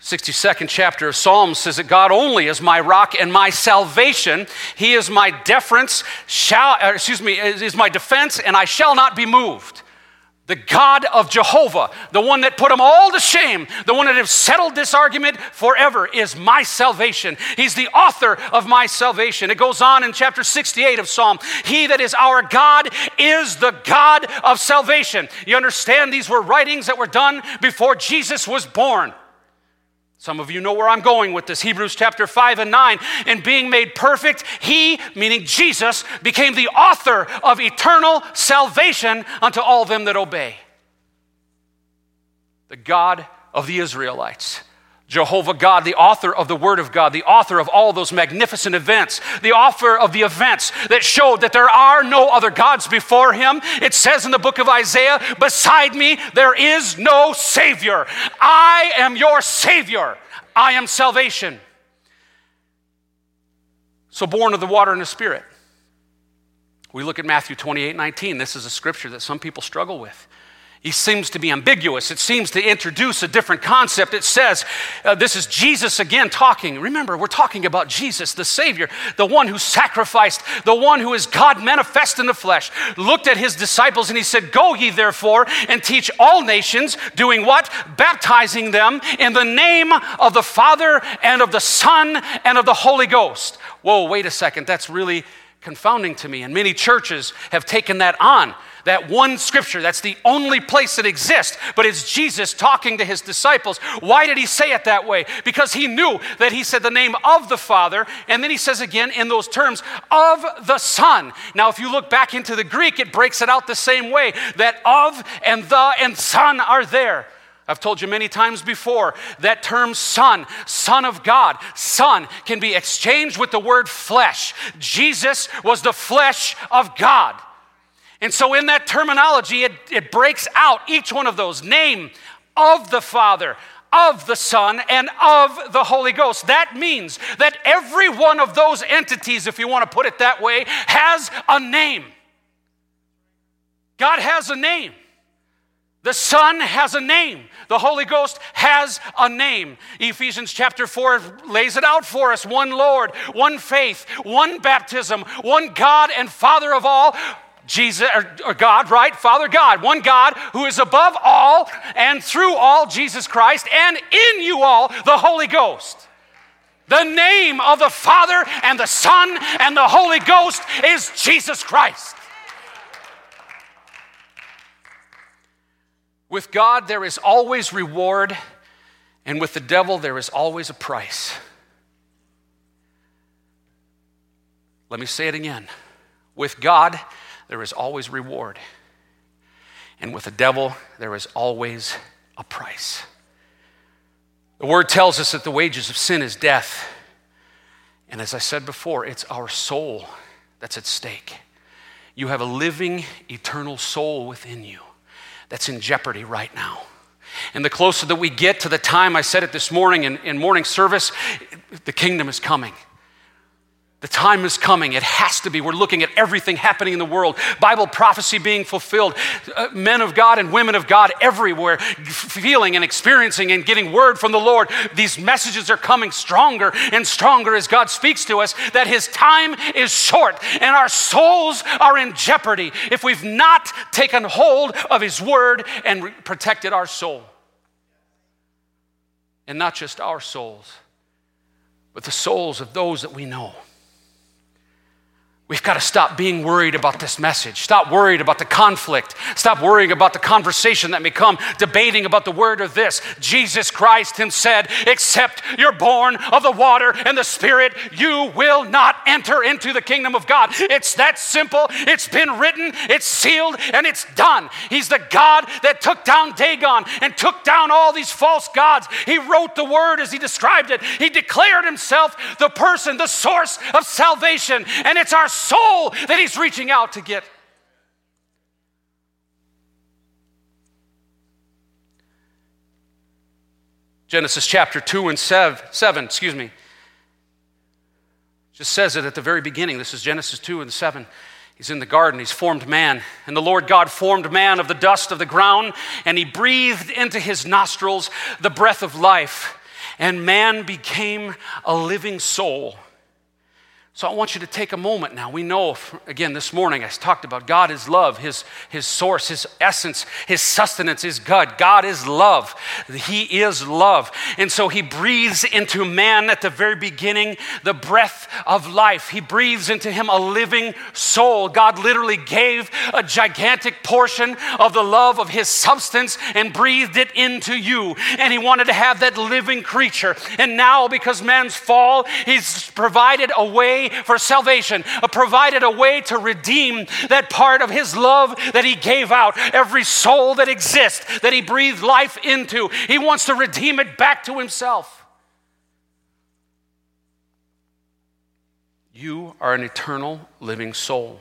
62nd 0.00 0.70
chapter 0.70 1.08
of 1.08 1.14
Psalms 1.14 1.58
says 1.58 1.76
that 1.76 1.88
God 1.88 2.10
only 2.10 2.46
is 2.46 2.62
my 2.62 2.80
rock 2.80 3.14
and 3.20 3.30
my 3.30 3.50
salvation. 3.50 4.46
He 4.76 4.94
is 4.94 5.10
my 5.10 5.30
deference, 5.30 6.04
shall, 6.26 6.76
uh, 6.80 6.92
excuse 6.94 7.20
me, 7.20 7.38
is 7.38 7.76
my 7.76 7.90
defense, 7.90 8.38
and 8.38 8.56
I 8.56 8.64
shall 8.64 8.94
not 8.94 9.14
be 9.14 9.26
moved 9.26 9.82
the 10.48 10.56
God 10.56 11.04
of 11.04 11.30
Jehovah, 11.30 11.90
the 12.10 12.20
one 12.20 12.40
that 12.40 12.56
put 12.56 12.70
them 12.70 12.80
all 12.80 13.12
to 13.12 13.20
shame, 13.20 13.68
the 13.86 13.94
one 13.94 14.06
that 14.06 14.16
has 14.16 14.30
settled 14.30 14.74
this 14.74 14.94
argument 14.94 15.36
forever, 15.36 16.06
is 16.06 16.34
my 16.34 16.62
salvation. 16.64 17.36
He's 17.56 17.74
the 17.74 17.88
author 17.88 18.34
of 18.52 18.66
my 18.66 18.86
salvation. 18.86 19.50
It 19.50 19.58
goes 19.58 19.80
on 19.80 20.02
in 20.02 20.12
chapter 20.12 20.42
68 20.42 20.98
of 20.98 21.08
Psalm 21.08 21.38
He 21.64 21.86
that 21.86 22.00
is 22.00 22.14
our 22.14 22.42
God 22.42 22.88
is 23.18 23.56
the 23.56 23.74
God 23.84 24.26
of 24.42 24.58
salvation. 24.58 25.28
You 25.46 25.56
understand, 25.56 26.12
these 26.12 26.28
were 26.28 26.42
writings 26.42 26.86
that 26.86 26.98
were 26.98 27.06
done 27.06 27.42
before 27.60 27.94
Jesus 27.94 28.48
was 28.48 28.66
born. 28.66 29.12
Some 30.20 30.40
of 30.40 30.50
you 30.50 30.60
know 30.60 30.72
where 30.72 30.88
I'm 30.88 31.00
going 31.00 31.32
with 31.32 31.46
this. 31.46 31.62
Hebrews 31.62 31.94
chapter 31.94 32.26
5 32.26 32.58
and 32.58 32.72
9. 32.72 32.98
And 33.26 33.42
being 33.42 33.70
made 33.70 33.94
perfect, 33.94 34.42
he, 34.60 34.98
meaning 35.14 35.44
Jesus, 35.44 36.04
became 36.24 36.56
the 36.56 36.68
author 36.68 37.28
of 37.44 37.60
eternal 37.60 38.24
salvation 38.34 39.24
unto 39.40 39.60
all 39.60 39.84
them 39.84 40.04
that 40.06 40.16
obey. 40.16 40.56
The 42.68 42.76
God 42.76 43.24
of 43.54 43.68
the 43.68 43.78
Israelites. 43.78 44.60
Jehovah 45.08 45.54
God, 45.54 45.86
the 45.86 45.94
author 45.94 46.34
of 46.34 46.48
the 46.48 46.56
Word 46.56 46.78
of 46.78 46.92
God, 46.92 47.14
the 47.14 47.22
author 47.22 47.58
of 47.58 47.68
all 47.68 47.94
those 47.94 48.12
magnificent 48.12 48.74
events, 48.74 49.22
the 49.40 49.52
author 49.52 49.96
of 49.96 50.12
the 50.12 50.20
events 50.20 50.70
that 50.88 51.02
showed 51.02 51.40
that 51.40 51.54
there 51.54 51.68
are 51.68 52.04
no 52.04 52.28
other 52.28 52.50
gods 52.50 52.86
before 52.86 53.32
Him. 53.32 53.62
It 53.80 53.94
says 53.94 54.26
in 54.26 54.30
the 54.30 54.38
book 54.38 54.58
of 54.58 54.68
Isaiah, 54.68 55.18
Beside 55.40 55.94
me 55.94 56.18
there 56.34 56.54
is 56.54 56.98
no 56.98 57.32
Savior. 57.32 58.06
I 58.38 58.92
am 58.98 59.16
your 59.16 59.40
Savior. 59.40 60.18
I 60.54 60.72
am 60.72 60.86
salvation. 60.86 61.58
So, 64.10 64.26
born 64.26 64.52
of 64.52 64.60
the 64.60 64.66
water 64.66 64.92
and 64.92 65.00
the 65.00 65.06
Spirit. 65.06 65.42
We 66.92 67.02
look 67.02 67.18
at 67.18 67.24
Matthew 67.24 67.56
28 67.56 67.96
19. 67.96 68.36
This 68.36 68.56
is 68.56 68.66
a 68.66 68.70
scripture 68.70 69.08
that 69.10 69.22
some 69.22 69.38
people 69.38 69.62
struggle 69.62 70.00
with. 70.00 70.27
He 70.80 70.92
seems 70.92 71.28
to 71.30 71.40
be 71.40 71.50
ambiguous. 71.50 72.12
It 72.12 72.20
seems 72.20 72.52
to 72.52 72.62
introduce 72.62 73.24
a 73.24 73.28
different 73.28 73.62
concept. 73.62 74.14
It 74.14 74.22
says, 74.22 74.64
uh, 75.04 75.16
This 75.16 75.34
is 75.34 75.46
Jesus 75.46 75.98
again 75.98 76.30
talking. 76.30 76.80
Remember, 76.80 77.16
we're 77.16 77.26
talking 77.26 77.66
about 77.66 77.88
Jesus, 77.88 78.32
the 78.32 78.44
Savior, 78.44 78.88
the 79.16 79.26
one 79.26 79.48
who 79.48 79.58
sacrificed, 79.58 80.42
the 80.64 80.74
one 80.74 81.00
who 81.00 81.14
is 81.14 81.26
God 81.26 81.62
manifest 81.62 82.20
in 82.20 82.26
the 82.26 82.34
flesh. 82.34 82.70
Looked 82.96 83.26
at 83.26 83.36
his 83.36 83.56
disciples 83.56 84.08
and 84.08 84.16
he 84.16 84.22
said, 84.22 84.52
Go 84.52 84.74
ye 84.74 84.90
therefore 84.90 85.46
and 85.68 85.82
teach 85.82 86.12
all 86.18 86.44
nations, 86.44 86.96
doing 87.16 87.44
what? 87.44 87.70
Baptizing 87.96 88.70
them 88.70 89.00
in 89.18 89.32
the 89.32 89.44
name 89.44 89.92
of 90.20 90.32
the 90.32 90.42
Father 90.42 91.02
and 91.24 91.42
of 91.42 91.50
the 91.50 91.60
Son 91.60 92.22
and 92.44 92.56
of 92.56 92.66
the 92.66 92.74
Holy 92.74 93.08
Ghost. 93.08 93.56
Whoa, 93.82 94.04
wait 94.04 94.26
a 94.26 94.30
second. 94.30 94.68
That's 94.68 94.88
really 94.88 95.24
confounding 95.60 96.14
to 96.14 96.28
me. 96.28 96.44
And 96.44 96.54
many 96.54 96.72
churches 96.72 97.32
have 97.50 97.64
taken 97.64 97.98
that 97.98 98.16
on 98.20 98.54
that 98.88 99.08
one 99.08 99.38
scripture. 99.38 99.80
That's 99.80 100.00
the 100.00 100.16
only 100.24 100.60
place 100.60 100.96
that 100.96 101.06
exists, 101.06 101.56
but 101.76 101.86
it's 101.86 102.10
Jesus 102.10 102.52
talking 102.54 102.98
to 102.98 103.04
his 103.04 103.20
disciples. 103.20 103.78
Why 104.00 104.26
did 104.26 104.38
he 104.38 104.46
say 104.46 104.72
it 104.72 104.84
that 104.84 105.06
way? 105.06 105.26
Because 105.44 105.72
he 105.72 105.86
knew 105.86 106.18
that 106.38 106.52
he 106.52 106.64
said 106.64 106.82
the 106.82 106.90
name 106.90 107.14
of 107.24 107.48
the 107.48 107.56
Father, 107.56 108.06
and 108.28 108.42
then 108.42 108.50
he 108.50 108.56
says 108.56 108.80
again 108.80 109.10
in 109.10 109.28
those 109.28 109.48
terms, 109.48 109.82
of 110.10 110.44
the 110.66 110.78
Son. 110.78 111.32
Now, 111.54 111.68
if 111.68 111.78
you 111.78 111.90
look 111.90 112.10
back 112.10 112.34
into 112.34 112.56
the 112.56 112.64
Greek, 112.64 112.98
it 112.98 113.12
breaks 113.12 113.42
it 113.42 113.48
out 113.48 113.66
the 113.66 113.74
same 113.74 114.10
way 114.10 114.32
that 114.56 114.80
of 114.84 115.22
and 115.44 115.64
the 115.64 115.92
and 116.00 116.16
Son 116.16 116.60
are 116.60 116.84
there. 116.84 117.26
I've 117.68 117.80
told 117.80 118.00
you 118.00 118.08
many 118.08 118.28
times 118.28 118.62
before 118.62 119.14
that 119.40 119.62
term 119.62 119.92
son, 119.92 120.46
son 120.64 121.04
of 121.04 121.22
God, 121.22 121.58
son 121.74 122.26
can 122.46 122.60
be 122.60 122.74
exchanged 122.74 123.36
with 123.36 123.50
the 123.50 123.60
word 123.60 123.90
flesh. 123.90 124.54
Jesus 124.78 125.50
was 125.62 125.82
the 125.82 125.92
flesh 125.92 126.56
of 126.70 126.96
God. 126.96 127.38
And 128.20 128.34
so, 128.34 128.54
in 128.54 128.66
that 128.66 128.86
terminology, 128.86 129.64
it, 129.64 129.72
it 129.90 130.10
breaks 130.10 130.48
out 130.54 130.80
each 130.88 131.12
one 131.12 131.26
of 131.26 131.36
those 131.36 131.62
name 131.62 132.10
of 132.56 132.90
the 132.90 133.00
Father, 133.00 133.56
of 133.92 134.26
the 134.26 134.34
Son, 134.34 134.80
and 134.88 135.08
of 135.22 135.72
the 135.72 135.84
Holy 135.84 136.12
Ghost. 136.12 136.48
That 136.48 136.74
means 136.76 137.18
that 137.38 137.56
every 137.64 138.08
one 138.08 138.40
of 138.40 138.54
those 138.54 138.82
entities, 138.82 139.46
if 139.46 139.58
you 139.58 139.68
want 139.68 139.88
to 139.88 139.94
put 139.94 140.06
it 140.06 140.18
that 140.18 140.42
way, 140.42 140.64
has 140.66 141.30
a 141.48 141.60
name. 141.60 142.04
God 143.98 144.18
has 144.18 144.50
a 144.50 144.56
name. 144.56 144.92
The 146.02 146.12
Son 146.12 146.60
has 146.60 146.94
a 146.94 147.00
name. 147.00 147.44
The 147.68 147.78
Holy 147.78 148.04
Ghost 148.04 148.38
has 148.54 148.98
a 149.18 149.28
name. 149.28 149.76
Ephesians 150.00 150.52
chapter 150.52 150.86
4 150.86 151.20
lays 151.48 151.76
it 151.76 151.84
out 151.84 152.06
for 152.06 152.32
us 152.32 152.46
one 152.46 152.70
Lord, 152.70 153.14
one 153.32 153.58
faith, 153.58 154.06
one 154.22 154.60
baptism, 154.60 155.22
one 155.42 155.74
God 155.74 156.10
and 156.16 156.30
Father 156.30 156.72
of 156.72 156.86
all 156.86 157.14
Jesus, 157.68 158.08
or, 158.14 158.26
or 158.46 158.54
God, 158.54 158.90
right? 158.90 159.14
Father 159.14 159.46
God, 159.46 159.82
one 159.82 160.00
God 160.00 160.34
who 160.52 160.64
is 160.64 160.78
above 160.78 161.16
all 161.22 161.70
and 161.94 162.24
through 162.24 162.54
all, 162.54 162.86
Jesus 162.86 163.28
Christ, 163.28 163.68
and 163.72 163.96
in 163.96 164.42
you 164.42 164.62
all, 164.62 164.88
the 164.88 165.18
Holy 165.18 165.46
Ghost. 165.46 166.08
The 166.88 167.04
name 167.04 167.60
of 167.60 167.78
the 167.78 167.90
Father 167.90 168.42
and 168.62 168.80
the 168.80 168.86
Son 168.86 169.38
and 169.60 169.76
the 169.76 169.86
Holy 169.86 170.18
Ghost 170.18 170.62
is 170.82 171.12
Jesus 171.14 171.62
Christ. 171.62 172.16
With 176.30 176.50
God, 176.50 176.88
there 176.88 177.04
is 177.04 177.18
always 177.18 177.72
reward, 177.72 178.36
and 179.26 179.40
with 179.40 179.52
the 179.52 179.60
devil, 179.60 179.98
there 179.98 180.16
is 180.16 180.30
always 180.30 180.70
a 180.70 180.74
price. 180.74 181.34
Let 184.88 185.00
me 185.00 185.06
say 185.06 185.28
it 185.28 185.34
again. 185.34 185.68
With 186.34 186.60
God, 186.60 186.98
there 187.48 187.62
is 187.62 187.72
always 187.72 188.10
reward. 188.10 188.58
And 190.00 190.14
with 190.14 190.24
the 190.24 190.30
devil, 190.30 190.74
there 190.98 191.14
is 191.14 191.26
always 191.34 191.96
a 192.36 192.44
price. 192.44 193.02
The 194.58 194.66
word 194.66 194.88
tells 194.88 195.18
us 195.18 195.32
that 195.32 195.44
the 195.44 195.50
wages 195.50 195.90
of 195.90 195.96
sin 195.96 196.22
is 196.22 196.36
death. 196.36 196.88
And 198.08 198.20
as 198.20 198.34
I 198.34 198.38
said 198.38 198.64
before, 198.64 199.04
it's 199.04 199.24
our 199.24 199.48
soul 199.48 200.06
that's 200.60 200.76
at 200.76 200.86
stake. 200.86 201.34
You 202.14 202.28
have 202.28 202.40
a 202.40 202.44
living, 202.44 203.04
eternal 203.28 203.76
soul 203.76 204.26
within 204.26 204.64
you 204.64 204.80
that's 205.48 205.68
in 205.68 205.80
jeopardy 205.80 206.24
right 206.24 206.52
now. 206.54 206.82
And 207.54 207.64
the 207.64 207.70
closer 207.70 208.06
that 208.06 208.16
we 208.16 208.30
get 208.30 208.60
to 208.60 208.68
the 208.68 208.78
time, 208.78 209.14
I 209.14 209.20
said 209.20 209.44
it 209.44 209.52
this 209.52 209.70
morning 209.70 210.04
in, 210.04 210.16
in 210.18 210.38
morning 210.38 210.64
service, 210.64 211.12
the 211.84 211.92
kingdom 211.92 212.28
is 212.28 212.40
coming. 212.40 212.72
The 214.00 214.08
time 214.08 214.44
is 214.44 214.56
coming. 214.56 214.92
It 214.92 215.02
has 215.02 215.40
to 215.40 215.50
be. 215.50 215.60
We're 215.60 215.72
looking 215.72 216.04
at 216.04 216.10
everything 216.16 216.54
happening 216.54 216.92
in 216.92 217.00
the 217.00 217.04
world, 217.04 217.36
Bible 217.60 217.88
prophecy 217.88 218.38
being 218.38 218.64
fulfilled, 218.64 219.16
uh, 219.56 219.70
men 219.72 220.02
of 220.02 220.14
God 220.14 220.38
and 220.38 220.52
women 220.52 220.76
of 220.76 220.86
God 220.86 221.10
everywhere 221.20 221.78
feeling 221.78 222.76
and 222.76 222.84
experiencing 222.84 223.50
and 223.50 223.66
getting 223.66 223.90
word 223.90 224.16
from 224.16 224.30
the 224.30 224.38
Lord. 224.38 224.70
These 224.94 225.18
messages 225.18 225.68
are 225.68 225.76
coming 225.76 226.12
stronger 226.12 226.70
and 226.92 227.04
stronger 227.04 227.56
as 227.56 227.66
God 227.66 227.90
speaks 227.90 228.24
to 228.26 228.38
us 228.38 228.54
that 228.72 228.86
His 228.86 229.08
time 229.08 229.56
is 229.74 229.90
short 229.90 230.38
and 230.60 230.76
our 230.76 230.88
souls 230.88 231.64
are 231.80 231.98
in 231.98 232.14
jeopardy 232.14 232.70
if 232.92 233.02
we've 233.02 233.24
not 233.24 233.72
taken 233.90 234.22
hold 234.22 234.76
of 234.92 235.00
His 235.00 235.20
word 235.20 235.66
and 235.84 236.12
protected 236.22 236.72
our 236.72 236.86
soul. 236.86 237.24
And 239.48 239.58
not 239.58 239.74
just 239.74 240.00
our 240.00 240.20
souls, 240.20 240.72
but 241.94 242.04
the 242.04 242.12
souls 242.12 242.60
of 242.60 242.74
those 242.74 243.02
that 243.02 243.12
we 243.12 243.24
know. 243.24 243.54
We've 245.48 245.62
got 245.62 245.74
to 245.74 245.80
stop 245.80 246.18
being 246.18 246.42
worried 246.42 246.74
about 246.74 247.00
this 247.00 247.18
message. 247.18 247.62
Stop 247.62 247.90
worried 247.90 248.20
about 248.20 248.38
the 248.38 248.44
conflict. 248.44 249.14
Stop 249.34 249.62
worrying 249.62 249.92
about 249.92 250.12
the 250.12 250.18
conversation 250.18 250.90
that 250.90 251.00
may 251.00 251.10
come, 251.10 251.38
debating 251.56 252.04
about 252.04 252.26
the 252.26 252.32
word 252.32 252.60
or 252.60 252.68
this. 252.68 253.00
Jesus 253.18 253.70
Christ 253.70 254.20
and 254.20 254.30
said, 254.30 254.68
Except 254.86 255.42
you're 255.56 255.72
born 255.72 256.16
of 256.16 256.42
the 256.42 256.50
water 256.50 256.92
and 257.06 257.16
the 257.16 257.22
Spirit, 257.22 257.72
you 257.92 258.30
will 258.36 258.64
not 258.64 258.96
enter 259.06 259.42
into 259.42 259.72
the 259.72 259.80
kingdom 259.80 260.14
of 260.14 260.26
God. 260.26 260.50
It's 260.52 260.96
that 260.96 261.18
simple. 261.18 261.66
It's 261.70 262.06
been 262.06 262.38
written, 262.38 262.72
it's 262.90 263.06
sealed, 263.06 263.56
and 263.72 263.86
it's 263.86 264.04
done. 264.16 264.50
He's 264.68 264.90
the 264.90 265.00
God 265.08 265.46
that 265.62 265.80
took 265.80 266.04
down 266.04 266.32
Dagon 266.32 266.84
and 267.00 267.16
took 267.16 267.42
down 267.42 267.70
all 267.70 267.94
these 267.94 268.12
false 268.12 268.50
gods. 268.54 268.86
He 269.06 269.16
wrote 269.16 269.56
the 269.56 269.64
word 269.64 270.00
as 270.00 270.12
He 270.12 270.18
described 270.18 270.70
it. 270.70 270.82
He 270.82 271.08
declared 271.08 271.64
Himself 271.64 272.36
the 272.38 272.50
person, 272.50 272.98
the 272.98 273.06
source 273.06 273.58
of 273.72 273.86
salvation. 273.86 274.66
And 274.84 274.98
it's 274.98 275.14
our 275.14 275.37
soul 275.38 275.90
that 275.90 276.18
he's 276.18 276.36
reaching 276.36 276.70
out 276.70 276.92
to 276.92 277.00
get. 277.00 277.24
Genesis 284.08 284.46
chapter 284.46 284.80
2 284.80 285.10
and 285.10 285.18
7, 285.18 286.04
excuse 286.04 286.34
me, 286.34 286.50
just 288.54 288.72
says 288.72 288.96
it 288.96 289.04
at 289.04 289.14
the 289.14 289.20
very 289.20 289.42
beginning. 289.42 289.76
This 289.76 289.92
is 289.92 290.02
Genesis 290.02 290.38
2 290.38 290.62
and 290.62 290.72
7. 290.72 291.06
He's 291.56 291.68
in 291.70 291.78
the 291.78 291.86
garden, 291.86 292.18
he's 292.18 292.32
formed 292.32 292.66
man. 292.66 293.02
And 293.26 293.36
the 293.36 293.42
Lord 293.42 293.66
God 293.66 293.90
formed 293.90 294.32
man 294.32 294.60
of 294.60 294.68
the 294.68 294.74
dust 294.74 295.12
of 295.12 295.18
the 295.18 295.26
ground, 295.26 295.74
and 296.06 296.16
he 296.16 296.24
breathed 296.24 296.88
into 296.88 297.20
his 297.20 297.44
nostrils 297.44 298.10
the 298.40 298.48
breath 298.48 298.82
of 298.82 298.94
life, 298.94 299.58
and 299.98 300.24
man 300.24 300.64
became 300.64 301.34
a 301.64 301.76
living 301.76 302.18
soul. 302.18 302.76
So 303.98 304.06
I 304.06 304.12
want 304.12 304.36
you 304.36 304.40
to 304.42 304.46
take 304.46 304.70
a 304.70 304.76
moment 304.76 305.16
now. 305.16 305.28
We 305.28 305.42
know, 305.42 305.76
again, 306.06 306.32
this 306.32 306.52
morning 306.52 306.84
I 306.84 306.86
talked 306.86 307.24
about 307.24 307.48
God 307.48 307.72
is 307.72 307.88
love, 307.88 308.18
His, 308.18 308.44
His 308.68 308.86
source, 308.86 309.26
His 309.26 309.44
essence, 309.60 310.06
His 310.28 310.40
sustenance 310.40 311.02
is 311.02 311.18
God. 311.18 311.58
God 311.58 311.84
is 311.84 312.06
love. 312.06 312.54
He 312.88 313.40
is 313.40 313.66
love. 313.66 314.12
And 314.36 314.52
so 314.52 314.68
He 314.68 314.82
breathes 314.82 315.42
into 315.42 315.84
man 315.84 316.30
at 316.30 316.42
the 316.42 316.48
very 316.48 316.76
beginning 316.76 317.38
the 317.64 317.74
breath 317.74 318.28
of 318.46 318.72
life. 318.72 319.08
He 319.08 319.18
breathes 319.18 319.68
into 319.68 319.90
him 319.90 320.08
a 320.08 320.16
living 320.16 320.74
soul. 320.92 321.48
God 321.48 321.80
literally 321.80 322.18
gave 322.18 322.70
a 322.94 323.02
gigantic 323.02 323.82
portion 323.82 324.36
of 324.60 324.74
the 324.74 324.84
love 324.84 325.18
of 325.18 325.30
His 325.30 325.48
substance 325.48 326.18
and 326.36 326.52
breathed 326.52 326.96
it 326.96 327.10
into 327.16 327.56
you. 327.56 327.96
And 328.16 328.32
He 328.32 328.38
wanted 328.38 328.68
to 328.68 328.74
have 328.74 329.00
that 329.00 329.18
living 329.18 329.64
creature. 329.64 330.14
And 330.38 330.56
now, 330.56 330.86
because 330.86 331.20
man's 331.20 331.56
fall, 331.56 332.04
He's 332.24 332.70
provided 332.70 333.32
a 333.36 333.44
way 333.44 333.87
for 333.88 334.18
salvation, 334.18 334.84
uh, 335.02 335.08
provided 335.08 335.62
a 335.62 335.70
way 335.70 336.00
to 336.02 336.18
redeem 336.18 336.86
that 337.08 337.30
part 337.30 337.62
of 337.62 337.70
His 337.70 337.96
love 337.96 338.36
that 338.52 338.64
He 338.64 338.74
gave 338.74 339.12
out, 339.12 339.36
every 339.54 339.84
soul 339.84 340.34
that 340.36 340.48
exists 340.48 341.20
that 341.20 341.32
He 341.32 341.42
breathed 341.42 341.82
life 341.82 342.18
into. 342.24 342.68
He 342.86 342.98
wants 342.98 343.26
to 343.26 343.34
redeem 343.34 343.80
it 343.80 343.96
back 343.96 344.24
to 344.24 344.38
Himself. 344.38 344.98
You 348.92 349.36
are 349.40 349.54
an 349.54 349.62
eternal 349.62 350.28
living 350.40 350.74
soul, 350.74 351.20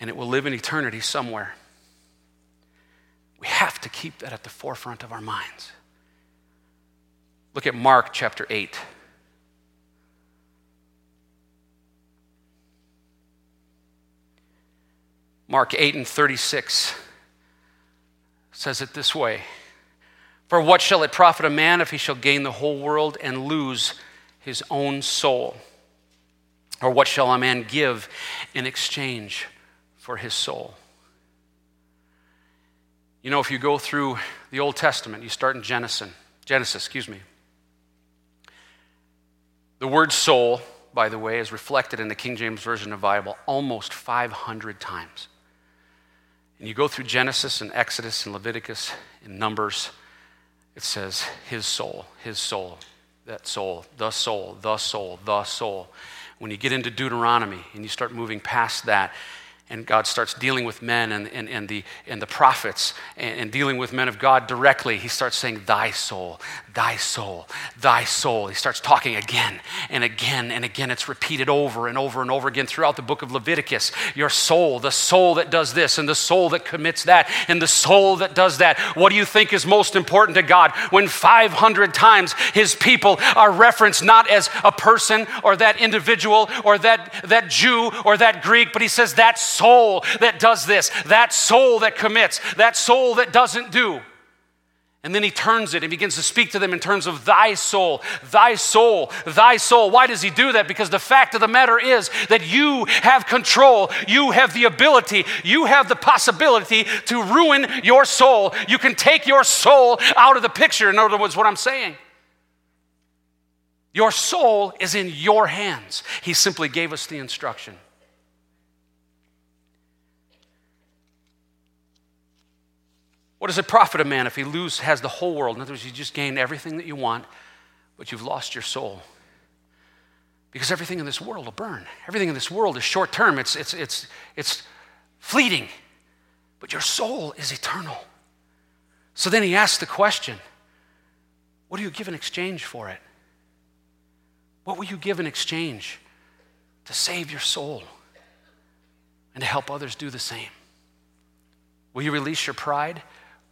and 0.00 0.08
it 0.08 0.16
will 0.16 0.28
live 0.28 0.46
in 0.46 0.54
eternity 0.54 1.00
somewhere. 1.00 1.54
We 3.38 3.48
have 3.48 3.78
to 3.82 3.90
keep 3.90 4.20
that 4.20 4.32
at 4.32 4.42
the 4.42 4.48
forefront 4.48 5.02
of 5.02 5.12
our 5.12 5.20
minds. 5.20 5.72
Look 7.52 7.66
at 7.66 7.74
Mark 7.74 8.14
chapter 8.14 8.46
8. 8.48 8.74
Mark 15.54 15.72
8 15.72 15.94
and 15.94 16.04
36 16.04 16.96
says 18.50 18.80
it 18.80 18.92
this 18.92 19.14
way 19.14 19.42
For 20.48 20.60
what 20.60 20.82
shall 20.82 21.04
it 21.04 21.12
profit 21.12 21.46
a 21.46 21.48
man 21.48 21.80
if 21.80 21.92
he 21.92 21.96
shall 21.96 22.16
gain 22.16 22.42
the 22.42 22.50
whole 22.50 22.80
world 22.80 23.16
and 23.22 23.44
lose 23.44 23.94
his 24.40 24.64
own 24.68 25.00
soul? 25.00 25.54
Or 26.82 26.90
what 26.90 27.06
shall 27.06 27.32
a 27.32 27.38
man 27.38 27.64
give 27.68 28.08
in 28.52 28.66
exchange 28.66 29.46
for 29.96 30.16
his 30.16 30.34
soul? 30.34 30.74
You 33.22 33.30
know, 33.30 33.38
if 33.38 33.52
you 33.52 33.58
go 33.58 33.78
through 33.78 34.18
the 34.50 34.58
Old 34.58 34.74
Testament, 34.74 35.22
you 35.22 35.28
start 35.28 35.54
in 35.54 35.62
Genesis, 35.62 36.10
Genesis, 36.44 36.84
excuse 36.84 37.06
me. 37.06 37.20
The 39.78 39.86
word 39.86 40.10
soul, 40.10 40.62
by 40.92 41.08
the 41.08 41.18
way, 41.20 41.38
is 41.38 41.52
reflected 41.52 42.00
in 42.00 42.08
the 42.08 42.16
King 42.16 42.34
James 42.34 42.60
Version 42.60 42.92
of 42.92 42.98
the 42.98 43.02
Bible 43.02 43.36
almost 43.46 43.94
500 43.94 44.80
times. 44.80 45.28
And 46.58 46.68
you 46.68 46.74
go 46.74 46.88
through 46.88 47.04
Genesis 47.04 47.60
and 47.60 47.72
Exodus 47.74 48.24
and 48.26 48.32
Leviticus 48.32 48.92
and 49.24 49.38
Numbers, 49.38 49.90
it 50.76 50.82
says, 50.82 51.24
His 51.48 51.66
soul, 51.66 52.06
His 52.22 52.38
soul, 52.38 52.78
that 53.26 53.46
soul, 53.46 53.86
the 53.96 54.10
soul, 54.10 54.56
the 54.60 54.76
soul, 54.76 55.18
the 55.24 55.44
soul. 55.44 55.88
When 56.38 56.50
you 56.50 56.56
get 56.56 56.72
into 56.72 56.90
Deuteronomy 56.90 57.64
and 57.72 57.82
you 57.82 57.88
start 57.88 58.12
moving 58.12 58.40
past 58.40 58.86
that, 58.86 59.12
and 59.70 59.86
God 59.86 60.06
starts 60.06 60.34
dealing 60.34 60.66
with 60.66 60.82
men 60.82 61.10
and, 61.10 61.26
and, 61.28 61.48
and, 61.48 61.68
the, 61.68 61.84
and 62.06 62.20
the 62.20 62.26
prophets 62.26 62.92
and, 63.16 63.40
and, 63.40 63.50
dealing 63.50 63.78
with 63.78 63.94
men 63.94 64.08
of 64.08 64.18
God 64.18 64.46
directly, 64.46 64.98
he 64.98 65.08
starts 65.08 65.36
saying, 65.36 65.62
Thy 65.64 65.90
soul, 65.90 66.38
thy 66.74 66.96
soul, 66.96 67.46
thy 67.80 68.02
soul. 68.04 68.48
He 68.48 68.54
starts 68.54 68.80
talking 68.80 69.14
again 69.14 69.60
and 69.88 70.02
again 70.02 70.50
and 70.50 70.64
again. 70.64 70.90
It's 70.90 71.08
repeated 71.08 71.48
over 71.48 71.86
and 71.86 71.96
over 71.96 72.20
and 72.20 72.30
over 72.30 72.48
again 72.48 72.66
throughout 72.66 72.96
the 72.96 73.02
book 73.02 73.22
of 73.22 73.30
Leviticus. 73.30 73.92
Your 74.14 74.28
soul, 74.28 74.80
the 74.80 74.90
soul 74.90 75.36
that 75.36 75.50
does 75.50 75.74
this, 75.74 75.98
and 75.98 76.08
the 76.08 76.14
soul 76.14 76.48
that 76.50 76.64
commits 76.64 77.04
that, 77.04 77.30
and 77.46 77.62
the 77.62 77.68
soul 77.68 78.16
that 78.16 78.34
does 78.34 78.58
that. 78.58 78.78
What 78.96 79.10
do 79.10 79.16
you 79.16 79.24
think 79.24 79.52
is 79.52 79.64
most 79.64 79.94
important 79.94 80.34
to 80.34 80.42
God 80.42 80.72
when 80.90 81.06
500 81.06 81.94
times 81.94 82.32
his 82.52 82.74
people 82.74 83.18
are 83.36 83.52
referenced 83.52 84.02
not 84.02 84.28
as 84.28 84.50
a 84.64 84.72
person 84.72 85.26
or 85.44 85.56
that 85.56 85.80
individual 85.80 86.50
or 86.64 86.76
that, 86.78 87.14
that 87.24 87.48
Jew 87.48 87.92
or 88.04 88.16
that 88.16 88.42
Greek, 88.42 88.72
but 88.72 88.82
he 88.82 88.88
says 88.88 89.14
that 89.14 89.38
soul 89.38 90.04
that 90.18 90.40
does 90.40 90.66
this, 90.66 90.90
that 91.06 91.32
soul 91.32 91.78
that 91.80 91.96
commits, 91.96 92.40
that 92.54 92.76
soul 92.76 93.14
that 93.16 93.32
doesn't 93.32 93.70
do? 93.70 94.00
And 95.04 95.14
then 95.14 95.22
he 95.22 95.30
turns 95.30 95.74
it 95.74 95.82
and 95.84 95.90
begins 95.90 96.14
to 96.14 96.22
speak 96.22 96.52
to 96.52 96.58
them 96.58 96.72
in 96.72 96.80
terms 96.80 97.06
of 97.06 97.26
thy 97.26 97.52
soul, 97.52 98.02
thy 98.30 98.54
soul, 98.54 99.12
thy 99.26 99.58
soul. 99.58 99.90
Why 99.90 100.06
does 100.06 100.22
he 100.22 100.30
do 100.30 100.52
that? 100.52 100.66
Because 100.66 100.88
the 100.88 100.98
fact 100.98 101.34
of 101.34 101.42
the 101.42 101.46
matter 101.46 101.78
is 101.78 102.10
that 102.30 102.50
you 102.50 102.86
have 102.86 103.26
control, 103.26 103.90
you 104.08 104.30
have 104.30 104.54
the 104.54 104.64
ability, 104.64 105.26
you 105.44 105.66
have 105.66 105.90
the 105.90 105.94
possibility 105.94 106.86
to 107.04 107.22
ruin 107.22 107.66
your 107.82 108.06
soul. 108.06 108.54
You 108.66 108.78
can 108.78 108.94
take 108.94 109.26
your 109.26 109.44
soul 109.44 110.00
out 110.16 110.38
of 110.38 110.42
the 110.42 110.48
picture, 110.48 110.88
in 110.88 110.98
other 110.98 111.18
words, 111.18 111.36
what 111.36 111.46
I'm 111.46 111.54
saying. 111.54 111.96
Your 113.92 114.10
soul 114.10 114.72
is 114.80 114.94
in 114.94 115.10
your 115.10 115.46
hands. 115.46 116.02
He 116.22 116.32
simply 116.32 116.70
gave 116.70 116.94
us 116.94 117.06
the 117.06 117.18
instruction. 117.18 117.76
What 123.44 123.48
does 123.48 123.58
it 123.58 123.68
profit 123.68 124.00
a 124.00 124.06
man 124.06 124.26
if 124.26 124.36
he 124.36 124.42
lose, 124.42 124.78
has 124.78 125.02
the 125.02 125.08
whole 125.08 125.34
world? 125.34 125.56
In 125.56 125.60
other 125.60 125.74
words, 125.74 125.84
you 125.84 125.92
just 125.92 126.14
gain 126.14 126.38
everything 126.38 126.78
that 126.78 126.86
you 126.86 126.96
want, 126.96 127.26
but 127.98 128.10
you've 128.10 128.22
lost 128.22 128.54
your 128.54 128.62
soul. 128.62 129.02
Because 130.50 130.70
everything 130.70 130.98
in 130.98 131.04
this 131.04 131.20
world 131.20 131.44
will 131.44 131.52
burn. 131.52 131.84
Everything 132.08 132.28
in 132.28 132.34
this 132.34 132.50
world 132.50 132.78
is 132.78 132.82
short 132.82 133.12
term, 133.12 133.38
it's, 133.38 133.54
it's, 133.54 133.74
it's, 133.74 134.06
it's 134.34 134.62
fleeting, 135.18 135.68
but 136.58 136.72
your 136.72 136.80
soul 136.80 137.32
is 137.32 137.52
eternal. 137.52 137.98
So 139.12 139.28
then 139.28 139.42
he 139.42 139.54
asks 139.54 139.76
the 139.76 139.84
question 139.84 140.38
what 141.68 141.76
do 141.76 141.82
you 141.82 141.90
give 141.90 142.08
in 142.08 142.14
exchange 142.14 142.64
for 142.64 142.88
it? 142.88 143.00
What 144.64 144.78
will 144.78 144.86
you 144.86 144.96
give 144.96 145.20
in 145.20 145.26
exchange 145.26 145.98
to 146.86 146.94
save 146.94 147.30
your 147.30 147.40
soul 147.40 147.82
and 149.34 149.42
to 149.42 149.46
help 149.46 149.70
others 149.70 149.94
do 149.94 150.08
the 150.08 150.18
same? 150.18 150.48
Will 151.92 152.04
you 152.04 152.10
release 152.10 152.46
your 152.46 152.54
pride? 152.54 153.02